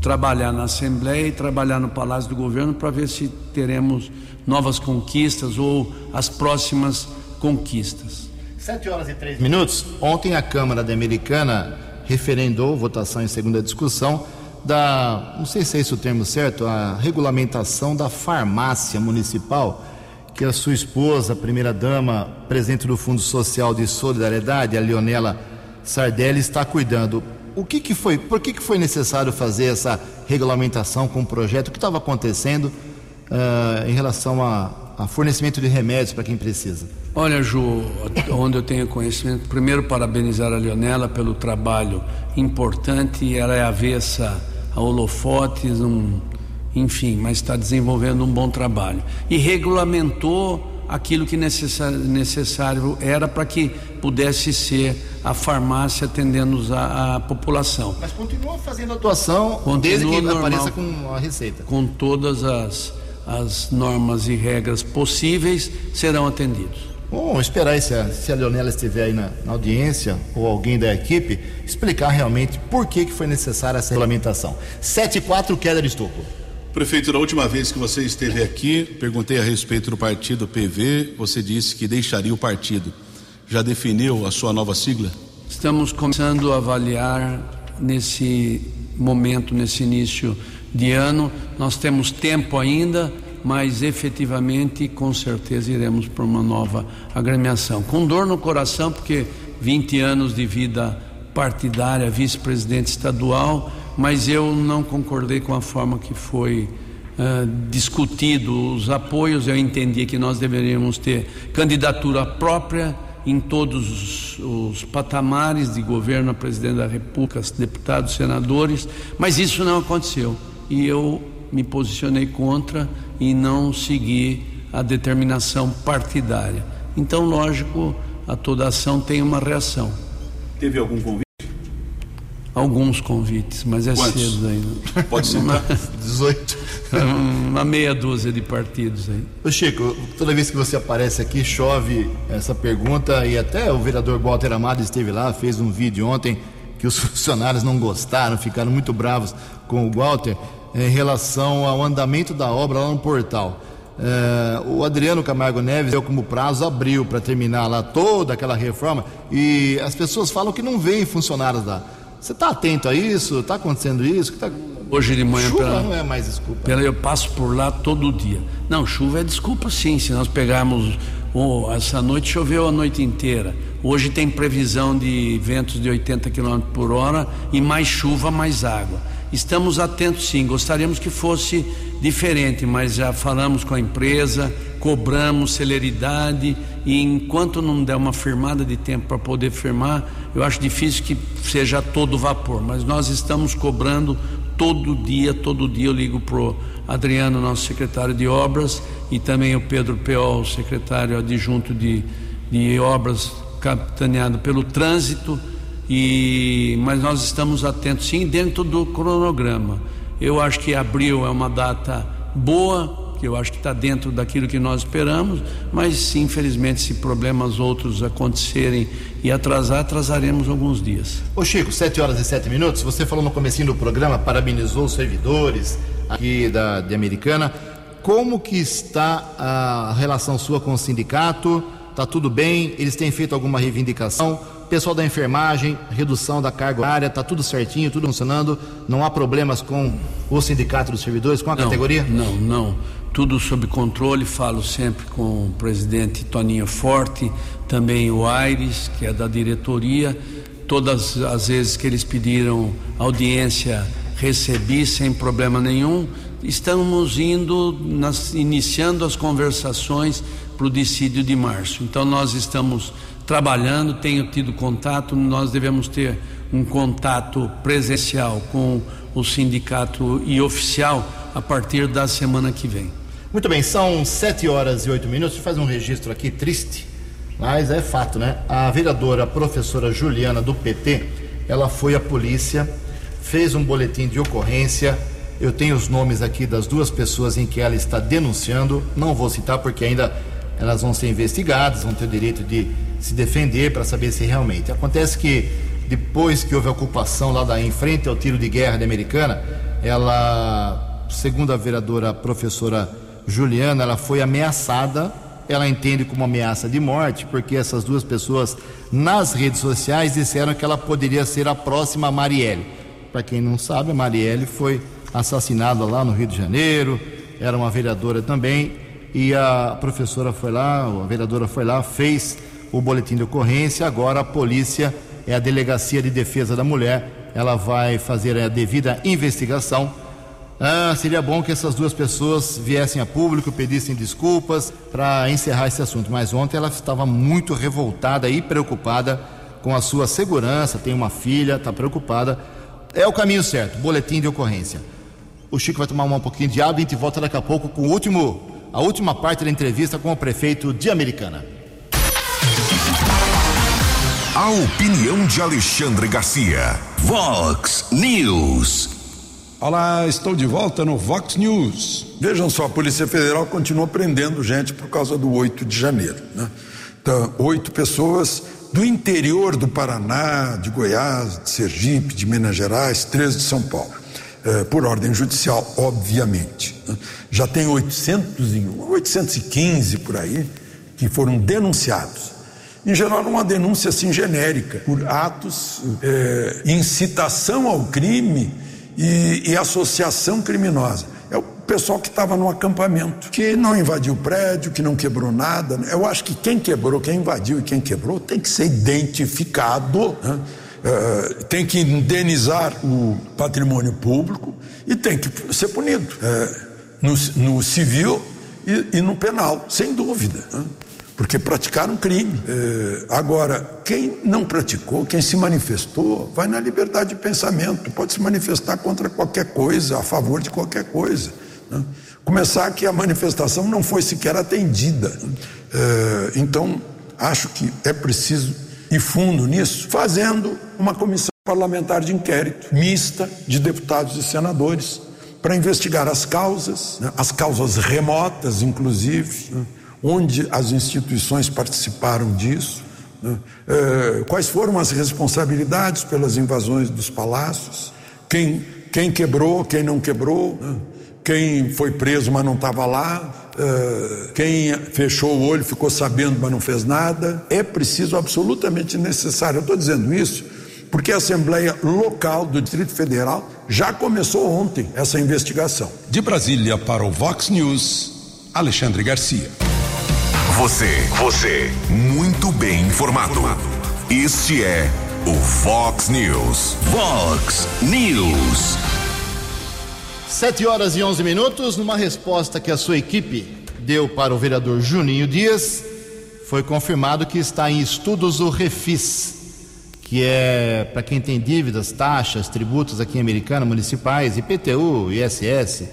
[0.00, 4.10] trabalhar na Assembleia e trabalhar no Palácio do Governo para ver se teremos
[4.46, 7.08] novas conquistas ou as próximas
[7.40, 8.28] conquistas.
[8.58, 9.84] Sete horas e três minutos.
[10.00, 14.26] Ontem a Câmara da Americana referendou, votação em segunda discussão,
[14.64, 19.84] da, não sei se é esse o termo certo, a regulamentação da farmácia municipal
[20.34, 25.40] que a sua esposa, a primeira-dama, presidente do Fundo Social de Solidariedade, a Leonela
[25.82, 27.22] Sardelli, está cuidando.
[27.54, 31.68] O que, que foi, por que, que foi necessário fazer essa regulamentação com o projeto?
[31.68, 32.70] O que estava acontecendo
[33.30, 36.86] uh, em relação a, a fornecimento de remédios para quem precisa?
[37.14, 37.82] Olha, Ju,
[38.30, 42.04] onde eu tenho conhecimento, primeiro parabenizar a Leonela pelo trabalho
[42.36, 44.38] importante, ela é avessa
[44.74, 46.20] a holofotes, um,
[46.74, 49.02] enfim, mas está desenvolvendo um bom trabalho.
[49.30, 57.20] E regulamentou aquilo que necessário, era para que pudesse ser a farmácia atendendo a, a
[57.20, 57.96] população.
[58.00, 61.64] Mas continua fazendo atuação continua desde que normal, apareça com a receita.
[61.64, 62.92] Com todas as,
[63.26, 66.96] as normas e regras possíveis serão atendidos.
[67.10, 70.92] Bom, esperar se a, se a Leonela estiver aí na, na, audiência ou alguém da
[70.92, 74.56] equipe explicar realmente por que, que foi necessária essa regulamentação.
[74.80, 76.24] 7 e 4, queda de estupro.
[76.72, 81.42] Prefeito, na última vez que você esteve aqui, perguntei a respeito do partido PV, você
[81.42, 82.92] disse que deixaria o partido.
[83.48, 85.10] Já definiu a sua nova sigla?
[85.48, 87.40] Estamos começando a avaliar
[87.80, 88.60] nesse
[88.96, 90.36] momento, nesse início
[90.76, 91.32] de ano.
[91.58, 93.12] Nós temos tempo ainda,
[93.44, 97.82] mas efetivamente, com certeza, iremos para uma nova agremiação.
[97.82, 99.26] Com dor no coração, porque
[99.60, 100.98] 20 anos de vida
[101.34, 106.68] partidária, vice-presidente estadual mas eu não concordei com a forma que foi
[107.18, 109.48] uh, discutido os apoios.
[109.48, 116.30] Eu entendi que nós deveríamos ter candidatura própria em todos os, os patamares de governo,
[116.30, 120.36] a presidente da República, deputados, senadores, mas isso não aconteceu.
[120.68, 122.88] E eu me posicionei contra
[123.20, 126.64] e não segui a determinação partidária.
[126.96, 127.94] Então, lógico,
[128.26, 129.92] a toda ação tem uma reação.
[130.58, 131.26] Teve algum convite?
[132.56, 134.32] alguns convites, mas é Quantos?
[134.32, 135.02] cedo ainda.
[135.10, 135.62] Pode ser uma,
[136.00, 136.58] 18.
[137.50, 139.22] Uma meia dúzia de partidos aí.
[139.44, 144.18] Ô Chico, toda vez que você aparece aqui, chove essa pergunta e até o vereador
[144.18, 146.38] Walter Amado esteve lá, fez um vídeo ontem
[146.78, 149.34] que os funcionários não gostaram, ficaram muito bravos
[149.68, 150.34] com o Walter
[150.76, 153.60] em relação ao andamento da obra lá no portal.
[153.98, 159.04] É, o Adriano Camargo Neves deu como prazo abril para terminar lá toda aquela reforma
[159.32, 161.82] e as pessoas falam que não veem funcionários lá.
[162.20, 163.40] Você está atento a isso?
[163.40, 164.34] Está acontecendo isso?
[164.34, 164.50] Tá...
[164.90, 166.60] Hoje de manhã chuva pela, não é mais desculpa.
[166.62, 168.40] Pela, eu passo por lá todo dia.
[168.68, 169.98] Não, chuva é desculpa sim.
[169.98, 170.96] Se nós pegarmos
[171.34, 173.54] oh, essa noite choveu a noite inteira.
[173.82, 179.00] Hoje tem previsão de ventos de 80 km por hora e mais chuva, mais água.
[179.32, 181.64] Estamos atentos sim, gostaríamos que fosse
[182.00, 188.64] diferente, mas já falamos com a empresa, cobramos celeridade e enquanto não der uma firmada
[188.64, 190.04] de tempo para poder firmar,
[190.34, 194.16] eu acho difícil que seja todo vapor, mas nós estamos cobrando
[194.56, 195.86] todo dia, todo dia.
[195.86, 196.56] Eu ligo pro
[196.86, 202.04] Adriano, nosso secretário de obras, e também o Pedro Peol, secretário adjunto de,
[202.50, 205.38] de obras, capitaneado pelo trânsito,
[205.88, 209.80] e mas nós estamos atentos sim dentro do cronograma.
[210.20, 214.46] Eu acho que abril é uma data boa, que eu acho que está dentro daquilo
[214.46, 218.88] que nós esperamos, mas infelizmente se problemas outros acontecerem
[219.22, 221.22] e atrasar, atrasaremos alguns dias.
[221.34, 224.92] Ô Chico, 7 horas e 7 minutos, você falou no comecinho do programa, parabenizou os
[224.92, 225.78] servidores
[226.08, 227.52] aqui da de Americana.
[228.02, 231.62] Como que está a relação sua com o sindicato?
[231.94, 232.74] Tá tudo bem?
[232.78, 234.38] Eles têm feito alguma reivindicação?
[234.68, 238.58] Pessoal da enfermagem, redução da carga horária, tá tudo certinho, tudo funcionando,
[238.88, 239.96] não há problemas com
[240.28, 242.02] o sindicato dos servidores, com a não, categoria?
[242.02, 242.76] Não, não
[243.16, 244.26] tudo sob controle.
[244.26, 247.32] Falo sempre com o presidente Toninho Forte,
[247.66, 250.14] também o Aires, que é da diretoria.
[250.68, 253.86] Todas as vezes que eles pediram audiência,
[254.16, 256.06] recebi sem problema nenhum.
[256.42, 260.22] Estamos indo, nas, iniciando as conversações
[260.58, 261.82] para o dissídio de março.
[261.84, 262.92] Então, nós estamos
[263.26, 266.18] trabalhando, tenho tido contato, nós devemos ter
[266.52, 268.80] um contato presencial com
[269.14, 272.90] o sindicato e oficial a partir da semana que vem.
[273.32, 275.34] Muito bem, são 7 horas e 8 minutos.
[275.34, 276.86] Deixa eu fazer um registro aqui triste,
[277.38, 278.38] mas é fato, né?
[278.48, 281.04] A vereadora professora Juliana do PT,
[281.48, 282.68] ela foi à polícia,
[283.20, 284.96] fez um boletim de ocorrência.
[285.40, 288.82] Eu tenho os nomes aqui das duas pessoas em que ela está denunciando.
[288.96, 290.16] Não vou citar porque ainda
[290.58, 292.70] elas vão ser investigadas, vão ter o direito de
[293.06, 294.72] se defender para saber se realmente.
[294.72, 295.48] Acontece que
[295.88, 299.42] depois que houve a ocupação lá da em frente ao tiro de guerra da Americana,
[299.82, 302.90] ela, segundo a vereadora professora
[303.26, 305.12] Juliana, ela foi ameaçada,
[305.48, 308.56] ela entende como ameaça de morte, porque essas duas pessoas
[308.90, 312.66] nas redes sociais disseram que ela poderia ser a próxima Marielle.
[313.12, 314.80] Para quem não sabe, a Marielle foi
[315.14, 317.00] assassinada lá no Rio de Janeiro,
[317.40, 318.72] era uma vereadora também,
[319.14, 322.36] e a professora foi lá, a vereadora foi lá, fez
[322.76, 324.94] o boletim de ocorrência, agora a polícia
[325.26, 329.92] é a Delegacia de Defesa da Mulher, ela vai fazer a devida investigação
[330.58, 335.82] ah, seria bom que essas duas pessoas viessem a público, pedissem desculpas para encerrar esse
[335.82, 336.10] assunto.
[336.10, 339.20] Mas ontem ela estava muito revoltada e preocupada
[339.62, 340.78] com a sua segurança.
[340.78, 342.38] Tem uma filha, está preocupada.
[342.94, 344.80] É o caminho certo, boletim de ocorrência.
[345.50, 347.68] O Chico vai tomar um pouquinho de água e a gente volta daqui a pouco
[347.68, 348.40] com o último,
[348.72, 351.55] a última parte da entrevista com o prefeito de Americana.
[354.36, 356.78] A opinião de Alexandre Garcia.
[356.98, 358.90] Vox News.
[359.58, 362.18] Olá, estou de volta no Vox News.
[362.20, 366.22] Vejam só, a Polícia Federal continua prendendo gente por causa do 8 de janeiro.
[366.34, 366.50] Né?
[367.00, 368.42] Então, oito pessoas
[368.74, 373.94] do interior do Paraná, de Goiás, de Sergipe, de Minas Gerais, três de São Paulo.
[374.44, 376.78] É, por ordem judicial, obviamente.
[376.86, 376.94] Né?
[377.30, 380.46] Já tem 800 e, 815 por aí
[380.94, 382.35] que foram denunciados.
[382.86, 388.54] Em geral, uma denúncia assim genérica, por atos, é, incitação ao crime
[388.96, 391.06] e, e associação criminosa.
[391.28, 395.32] É o pessoal que estava no acampamento, que não invadiu o prédio, que não quebrou
[395.32, 395.80] nada.
[395.90, 400.16] Eu acho que quem quebrou, quem invadiu e quem quebrou tem que ser identificado.
[400.22, 400.38] Né?
[400.84, 404.54] Uh, tem que indenizar o patrimônio público
[404.86, 406.66] e tem que ser punido uh,
[407.02, 408.22] no, no, civil
[408.64, 410.44] e, e, no penal, sem dúvida.
[410.52, 410.64] Né?
[411.16, 412.40] Porque praticaram crime.
[412.46, 418.20] É, agora, quem não praticou, quem se manifestou, vai na liberdade de pensamento, pode se
[418.20, 421.32] manifestar contra qualquer coisa, a favor de qualquer coisa.
[421.70, 421.82] Né?
[422.24, 425.16] Começar que a manifestação não foi sequer atendida.
[425.72, 426.80] É, então,
[427.18, 428.54] acho que é preciso
[428.90, 435.00] ir fundo nisso, fazendo uma comissão parlamentar de inquérito mista de deputados e senadores
[435.40, 437.12] para investigar as causas, né?
[437.16, 439.54] as causas remotas, inclusive.
[439.54, 439.66] Né?
[440.02, 442.82] Onde as instituições participaram disso,
[443.22, 443.38] né?
[443.66, 447.92] é, quais foram as responsabilidades pelas invasões dos palácios,
[448.28, 450.76] quem, quem quebrou, quem não quebrou, né?
[451.24, 456.50] quem foi preso, mas não estava lá, é, quem fechou o olho, ficou sabendo, mas
[456.50, 457.44] não fez nada.
[457.50, 459.58] É preciso, absolutamente necessário.
[459.58, 460.44] Eu estou dizendo isso
[460.90, 465.90] porque a Assembleia Local do Distrito Federal já começou ontem essa investigação.
[466.08, 468.12] De Brasília para o Vox News,
[468.54, 469.65] Alexandre Garcia.
[470.58, 473.42] Você, você, muito bem informado.
[474.08, 474.90] Este é
[475.26, 476.78] o Fox News.
[476.90, 478.78] Fox News.
[480.26, 483.42] Sete horas e onze minutos, numa resposta que a sua equipe
[483.80, 485.84] deu para o vereador Juninho Dias,
[486.48, 489.34] foi confirmado que está em estudos o Refis,
[490.00, 495.84] que é para quem tem dívidas, taxas, tributos aqui em Americana, municipais, IPTU, ISS,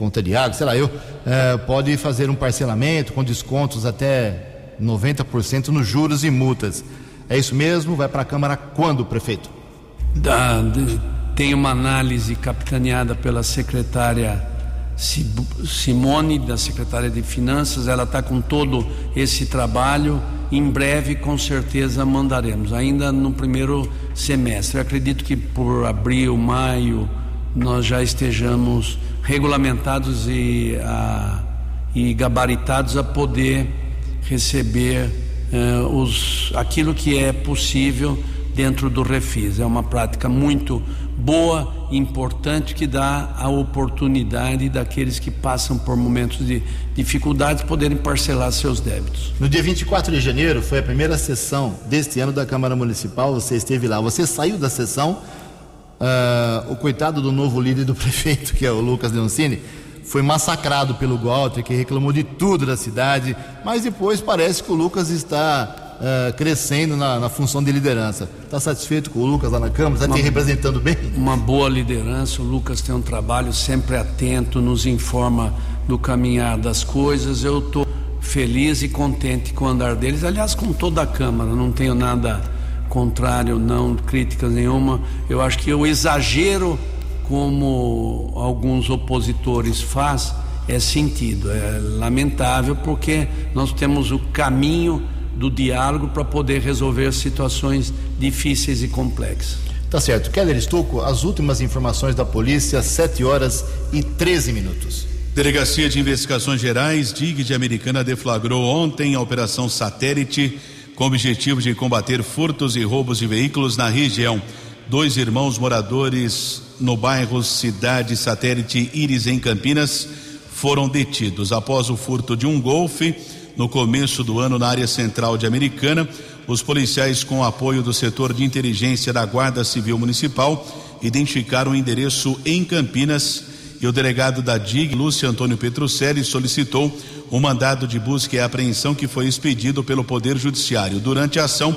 [0.00, 0.90] conta de água, sei lá eu,
[1.26, 6.82] é, pode fazer um parcelamento com descontos até 90% nos juros e multas.
[7.28, 7.94] É isso mesmo?
[7.94, 9.50] Vai para a Câmara quando, prefeito?
[10.16, 10.98] Da, de,
[11.36, 14.42] tem uma análise capitaneada pela secretária
[14.96, 20.20] Simone, da Secretaria de Finanças, ela está com todo esse trabalho.
[20.50, 24.78] Em breve, com certeza, mandaremos, ainda no primeiro semestre.
[24.78, 27.08] Eu acredito que por abril, maio,
[27.54, 31.42] nós já estejamos regulamentados e, a,
[31.94, 33.68] e gabaritados a poder
[34.22, 35.10] receber
[35.52, 38.22] uh, os, aquilo que é possível
[38.54, 39.58] dentro do refis.
[39.58, 40.82] É uma prática muito
[41.16, 46.62] boa, importante, que dá a oportunidade daqueles que passam por momentos de
[46.94, 49.32] dificuldades poderem parcelar seus débitos.
[49.40, 53.56] No dia 24 de janeiro foi a primeira sessão deste ano da Câmara Municipal, você
[53.56, 54.00] esteve lá.
[54.00, 55.18] Você saiu da sessão,
[56.00, 59.60] uh, o coitado do novo líder do prefeito, que é o Lucas Leoncini,
[60.04, 64.74] foi massacrado pelo Walter, que reclamou de tudo da cidade, mas depois parece que o
[64.74, 68.28] Lucas está uh, crescendo na, na, função de liderança.
[68.42, 70.02] Está satisfeito com o Lucas lá na Câmara?
[70.02, 70.96] Está te representando bem?
[71.14, 72.42] Uma boa liderança.
[72.42, 75.54] O Lucas tem um trabalho sempre atento, nos informa
[75.86, 77.44] do caminhar das coisas.
[77.44, 77.86] Eu estou
[78.20, 80.24] feliz e contente com o andar deles.
[80.24, 82.40] Aliás, com toda a Câmara, não tenho nada
[82.90, 85.00] contrário, não, críticas nenhuma.
[85.30, 86.78] Eu acho que o exagero,
[87.22, 90.34] como alguns opositores faz,
[90.68, 91.50] é sentido.
[91.50, 95.02] É lamentável porque nós temos o caminho
[95.34, 99.58] do diálogo para poder resolver situações difíceis e complexas.
[99.88, 100.30] Tá certo.
[100.30, 105.06] Keller Estocco, as últimas informações da polícia, 7 horas e 13 minutos.
[105.34, 110.58] Delegacia de Investigações Gerais, DIG de Americana, deflagrou ontem a Operação Satélite
[111.00, 114.38] com o objetivo de combater furtos e roubos de veículos na região.
[114.86, 120.06] Dois irmãos moradores no bairro Cidade Satélite Iris, em Campinas,
[120.52, 123.14] foram detidos após o furto de um golfe
[123.56, 126.06] no começo do ano na área central de Americana.
[126.46, 130.68] Os policiais, com apoio do setor de inteligência da Guarda Civil Municipal,
[131.00, 133.44] identificaram o endereço em Campinas
[133.80, 136.94] e o delegado da DIG, Lúcio Antônio Petrucelli, solicitou
[137.30, 141.00] o um mandado de busca e apreensão que foi expedido pelo Poder Judiciário.
[141.00, 141.74] Durante a ação,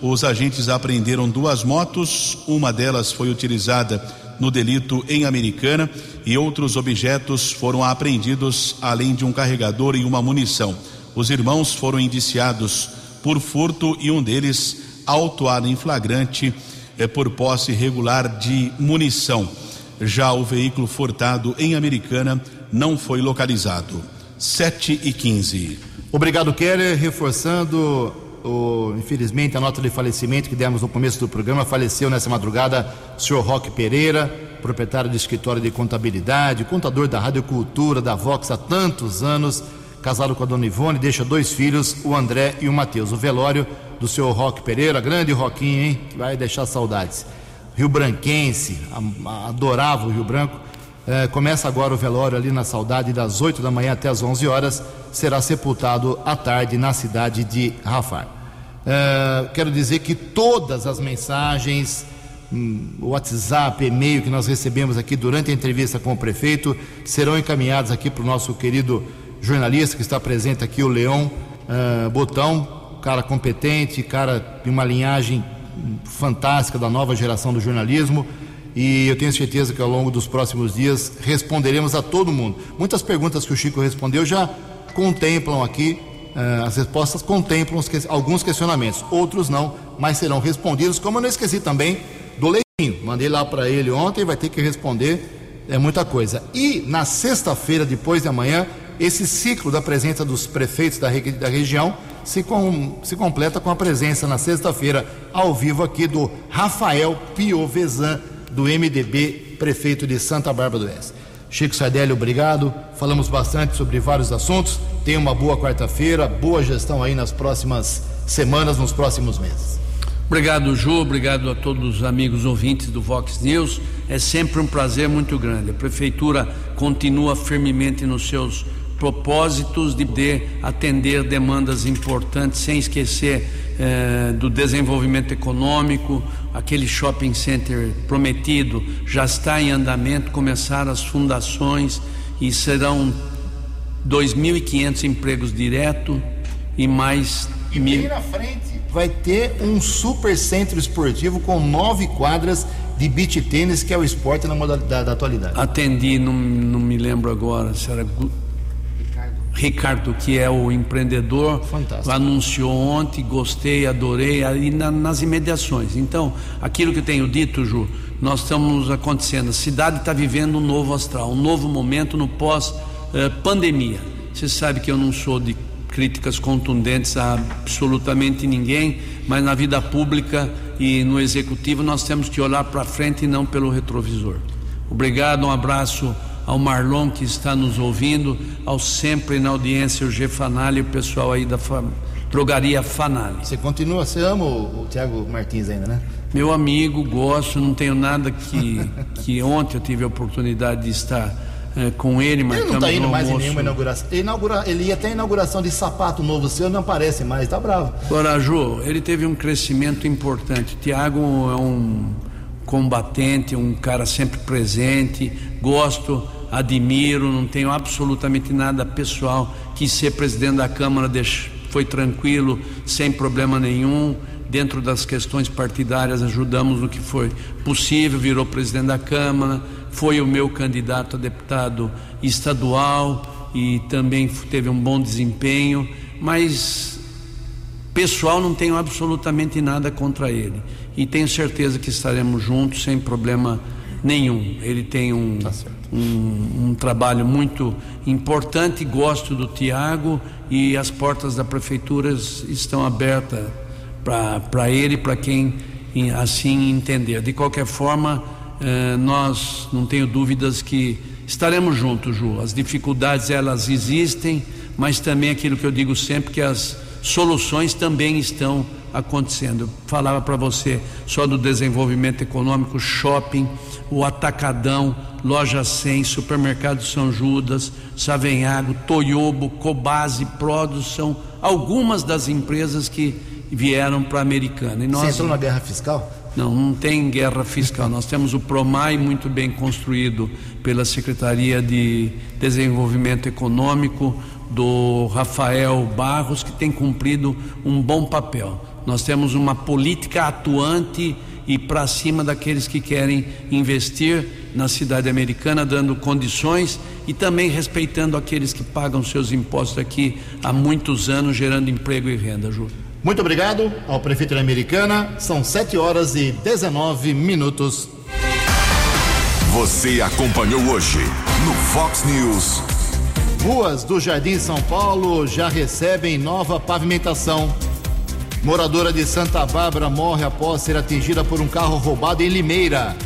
[0.00, 4.02] os agentes apreenderam duas motos, uma delas foi utilizada
[4.40, 5.88] no delito em Americana
[6.24, 10.76] e outros objetos foram apreendidos, além de um carregador e uma munição.
[11.14, 12.88] Os irmãos foram indiciados
[13.22, 16.52] por furto e um deles autuado em flagrante
[16.98, 19.48] é, por posse irregular de munição.
[20.04, 22.42] Já o veículo furtado em Americana
[22.72, 24.02] não foi localizado.
[24.36, 25.78] 7 e 15.
[26.10, 26.98] Obrigado, Keller.
[26.98, 31.64] Reforçando, o, infelizmente, a nota de falecimento que demos no começo do programa.
[31.64, 34.26] Faleceu nessa madrugada o senhor Roque Pereira,
[34.60, 39.62] proprietário do escritório de contabilidade, contador da Rádio Cultura, da Vox há tantos anos
[40.02, 43.12] casado com a dona Ivone, deixa dois filhos, o André e o Matheus.
[43.12, 43.64] O velório
[44.00, 46.00] do senhor Roque Pereira, grande Roquinho, hein?
[46.16, 47.24] Vai deixar saudades.
[47.74, 48.78] Rio Branquense,
[49.48, 50.60] adorava o Rio Branco.
[51.06, 54.46] É, começa agora o velório ali na Saudade, das 8 da manhã até as 11
[54.46, 54.82] horas.
[55.10, 58.28] Será sepultado à tarde na cidade de Rafar.
[58.86, 62.04] É, quero dizer que todas as mensagens,
[62.52, 67.90] hum, WhatsApp, e-mail que nós recebemos aqui durante a entrevista com o prefeito serão encaminhados
[67.90, 69.02] aqui para o nosso querido
[69.40, 71.30] jornalista que está presente aqui, o Leão
[71.68, 75.44] uh, Botão, cara competente, cara de uma linhagem
[76.04, 78.26] fantástica da nova geração do jornalismo.
[78.74, 82.56] E eu tenho certeza que ao longo dos próximos dias responderemos a todo mundo.
[82.78, 84.48] Muitas perguntas que o Chico respondeu já
[84.94, 85.98] contemplam aqui,
[86.34, 90.98] uh, as respostas contemplam alguns questionamentos, outros não, mas serão respondidos.
[90.98, 91.98] Como eu não esqueci também
[92.38, 96.42] do Leitinho, mandei lá para ele ontem, vai ter que responder, é muita coisa.
[96.54, 98.66] E na sexta-feira, depois de amanhã,
[99.02, 103.74] esse ciclo da presença dos prefeitos da, da região se, com, se completa com a
[103.74, 108.20] presença na sexta-feira, ao vivo aqui, do Rafael Piovesan,
[108.52, 111.14] do MDB, prefeito de Santa Bárbara do Oeste.
[111.50, 112.72] Chico Sardelli, obrigado.
[112.96, 114.78] Falamos bastante sobre vários assuntos.
[115.04, 119.80] Tenha uma boa quarta-feira, boa gestão aí nas próximas semanas, nos próximos meses.
[120.28, 121.00] Obrigado, Ju.
[121.00, 123.80] Obrigado a todos os amigos ouvintes do Vox News.
[124.08, 125.72] É sempre um prazer muito grande.
[125.72, 128.64] A prefeitura continua firmemente nos seus
[129.02, 136.22] propósitos de poder atender demandas importantes sem esquecer eh, do desenvolvimento econômico,
[136.54, 142.00] aquele shopping center prometido já está em andamento, começaram as fundações
[142.40, 143.12] e serão
[144.08, 146.22] 2.500 empregos direto
[146.78, 152.64] e mais e bem na frente vai ter um super centro esportivo com nove quadras
[152.96, 155.58] de beach tênis, que é o esporte na modalidade da atualidade.
[155.58, 158.04] Atendi, não, não me lembro agora se era
[159.54, 162.10] Ricardo, que é o empreendedor, Fantástico.
[162.10, 165.94] anunciou ontem, gostei, adorei, aí na, nas imediações.
[165.94, 167.86] Então, aquilo que eu tenho dito, Ju,
[168.20, 169.50] nós estamos acontecendo.
[169.50, 174.00] A cidade está vivendo um novo astral, um novo momento no pós-pandemia.
[174.32, 175.54] Você sabe que eu não sou de
[175.88, 180.50] críticas contundentes a absolutamente ninguém, mas na vida pública
[180.80, 184.36] e no executivo nós temos que olhar para frente e não pelo retrovisor.
[184.90, 186.14] Obrigado, um abraço
[186.52, 188.36] ao Marlon que está nos ouvindo,
[188.66, 191.58] ao sempre na audiência, o G Fanali e o pessoal aí da
[192.30, 193.38] drogaria Fanali.
[193.42, 196.00] Você continua, você ama o, o Tiago Martins ainda, né?
[196.34, 198.90] Meu amigo, gosto, não tenho nada que,
[199.22, 201.34] que ontem eu tive a oportunidade de estar
[201.74, 204.08] é, com ele, mas ele não está indo mais em nenhuma inauguração.
[204.10, 207.58] Ele, inaugura, ele ia até a inauguração de sapato novo seu, não aparece mais, tá
[207.58, 207.94] bravo.
[208.04, 210.76] Agora, Ju, ele teve um crescimento importante.
[210.82, 212.12] Tiago é um
[212.66, 215.30] combatente, um cara sempre presente,
[215.60, 219.56] gosto, admiro, não tenho absolutamente nada pessoal.
[219.74, 221.10] Quis ser presidente da Câmara,
[221.70, 224.14] foi tranquilo, sem problema nenhum.
[224.50, 227.30] Dentro das questões partidárias, ajudamos no que foi
[227.64, 231.90] possível, virou presidente da Câmara, foi o meu candidato a deputado
[232.22, 235.88] estadual e também teve um bom desempenho,
[236.20, 237.00] mas
[237.94, 240.62] pessoal não tenho absolutamente nada contra ele
[240.96, 243.81] e tenho certeza que estaremos juntos sem problema nenhum.
[244.60, 245.52] Ele tem um, tá
[245.92, 247.74] um, um, trabalho muito
[248.06, 253.46] importante, gosto do Tiago e as portas da prefeitura estão abertas
[254.50, 255.54] para ele, para quem
[256.16, 257.22] assim entender.
[257.22, 258.24] De qualquer forma,
[258.60, 262.40] eh, nós não tenho dúvidas que estaremos juntos, Ju.
[262.40, 264.42] As dificuldades elas existem,
[264.76, 269.62] mas também aquilo que eu digo sempre que as soluções também estão acontecendo.
[269.62, 273.48] Eu falava para você só do desenvolvimento econômico, shopping,
[273.90, 274.94] o Atacadão,
[275.24, 283.14] Loja 100, Supermercado São Judas, Savenhago, Toyobo, Cobase, Produção, são algumas das empresas que
[283.50, 284.84] vieram para a Americana.
[284.84, 286.10] E nós, Você entrou na guerra fiscal?
[286.34, 287.88] Não, não tem guerra fiscal.
[287.88, 290.30] Nós temos o PROMAI muito bem construído
[290.62, 294.16] pela Secretaria de Desenvolvimento Econômico
[294.52, 298.64] do Rafael Barros, que tem cumprido um bom papel.
[298.86, 305.64] Nós temos uma política atuante e para cima daqueles que querem investir na cidade americana,
[305.64, 311.68] dando condições e também respeitando aqueles que pagam seus impostos aqui há muitos anos, gerando
[311.68, 312.76] emprego e renda, Júlio.
[313.02, 315.16] Muito obrigado ao prefeito da Americana.
[315.18, 317.88] São 7 horas e 19 minutos.
[319.52, 321.00] Você acompanhou hoje
[321.44, 322.71] no Fox News.
[323.42, 327.52] Ruas do Jardim São Paulo já recebem nova pavimentação.
[328.44, 332.96] Moradora de Santa Bárbara morre após ser atingida por um carro roubado em Limeira.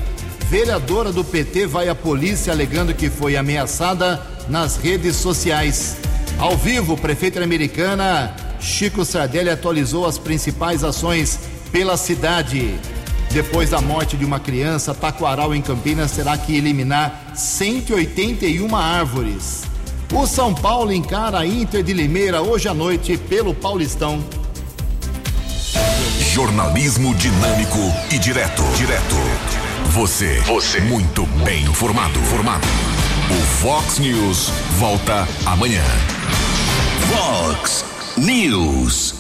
[0.51, 5.97] Vereadora do PT vai à polícia alegando que foi ameaçada nas redes sociais.
[6.39, 11.41] Ao vivo, prefeita americana Chico Sardelli atualizou as principais ações
[11.73, 12.75] pela cidade.
[13.31, 19.66] Depois da morte de uma criança, Taquaral em Campinas terá que eliminar 181 árvores.
[20.13, 24.25] O São Paulo encara a Inter de Limeira hoje à noite pelo Paulistão.
[26.33, 27.79] Jornalismo dinâmico
[28.13, 28.63] e direto.
[28.77, 29.17] Direto.
[29.91, 30.41] Você.
[30.43, 30.81] Você.
[30.81, 32.19] Muito bem informado.
[32.21, 32.67] Formado.
[33.31, 35.83] O Fox News volta amanhã.
[37.11, 37.85] Fox
[38.17, 39.16] News.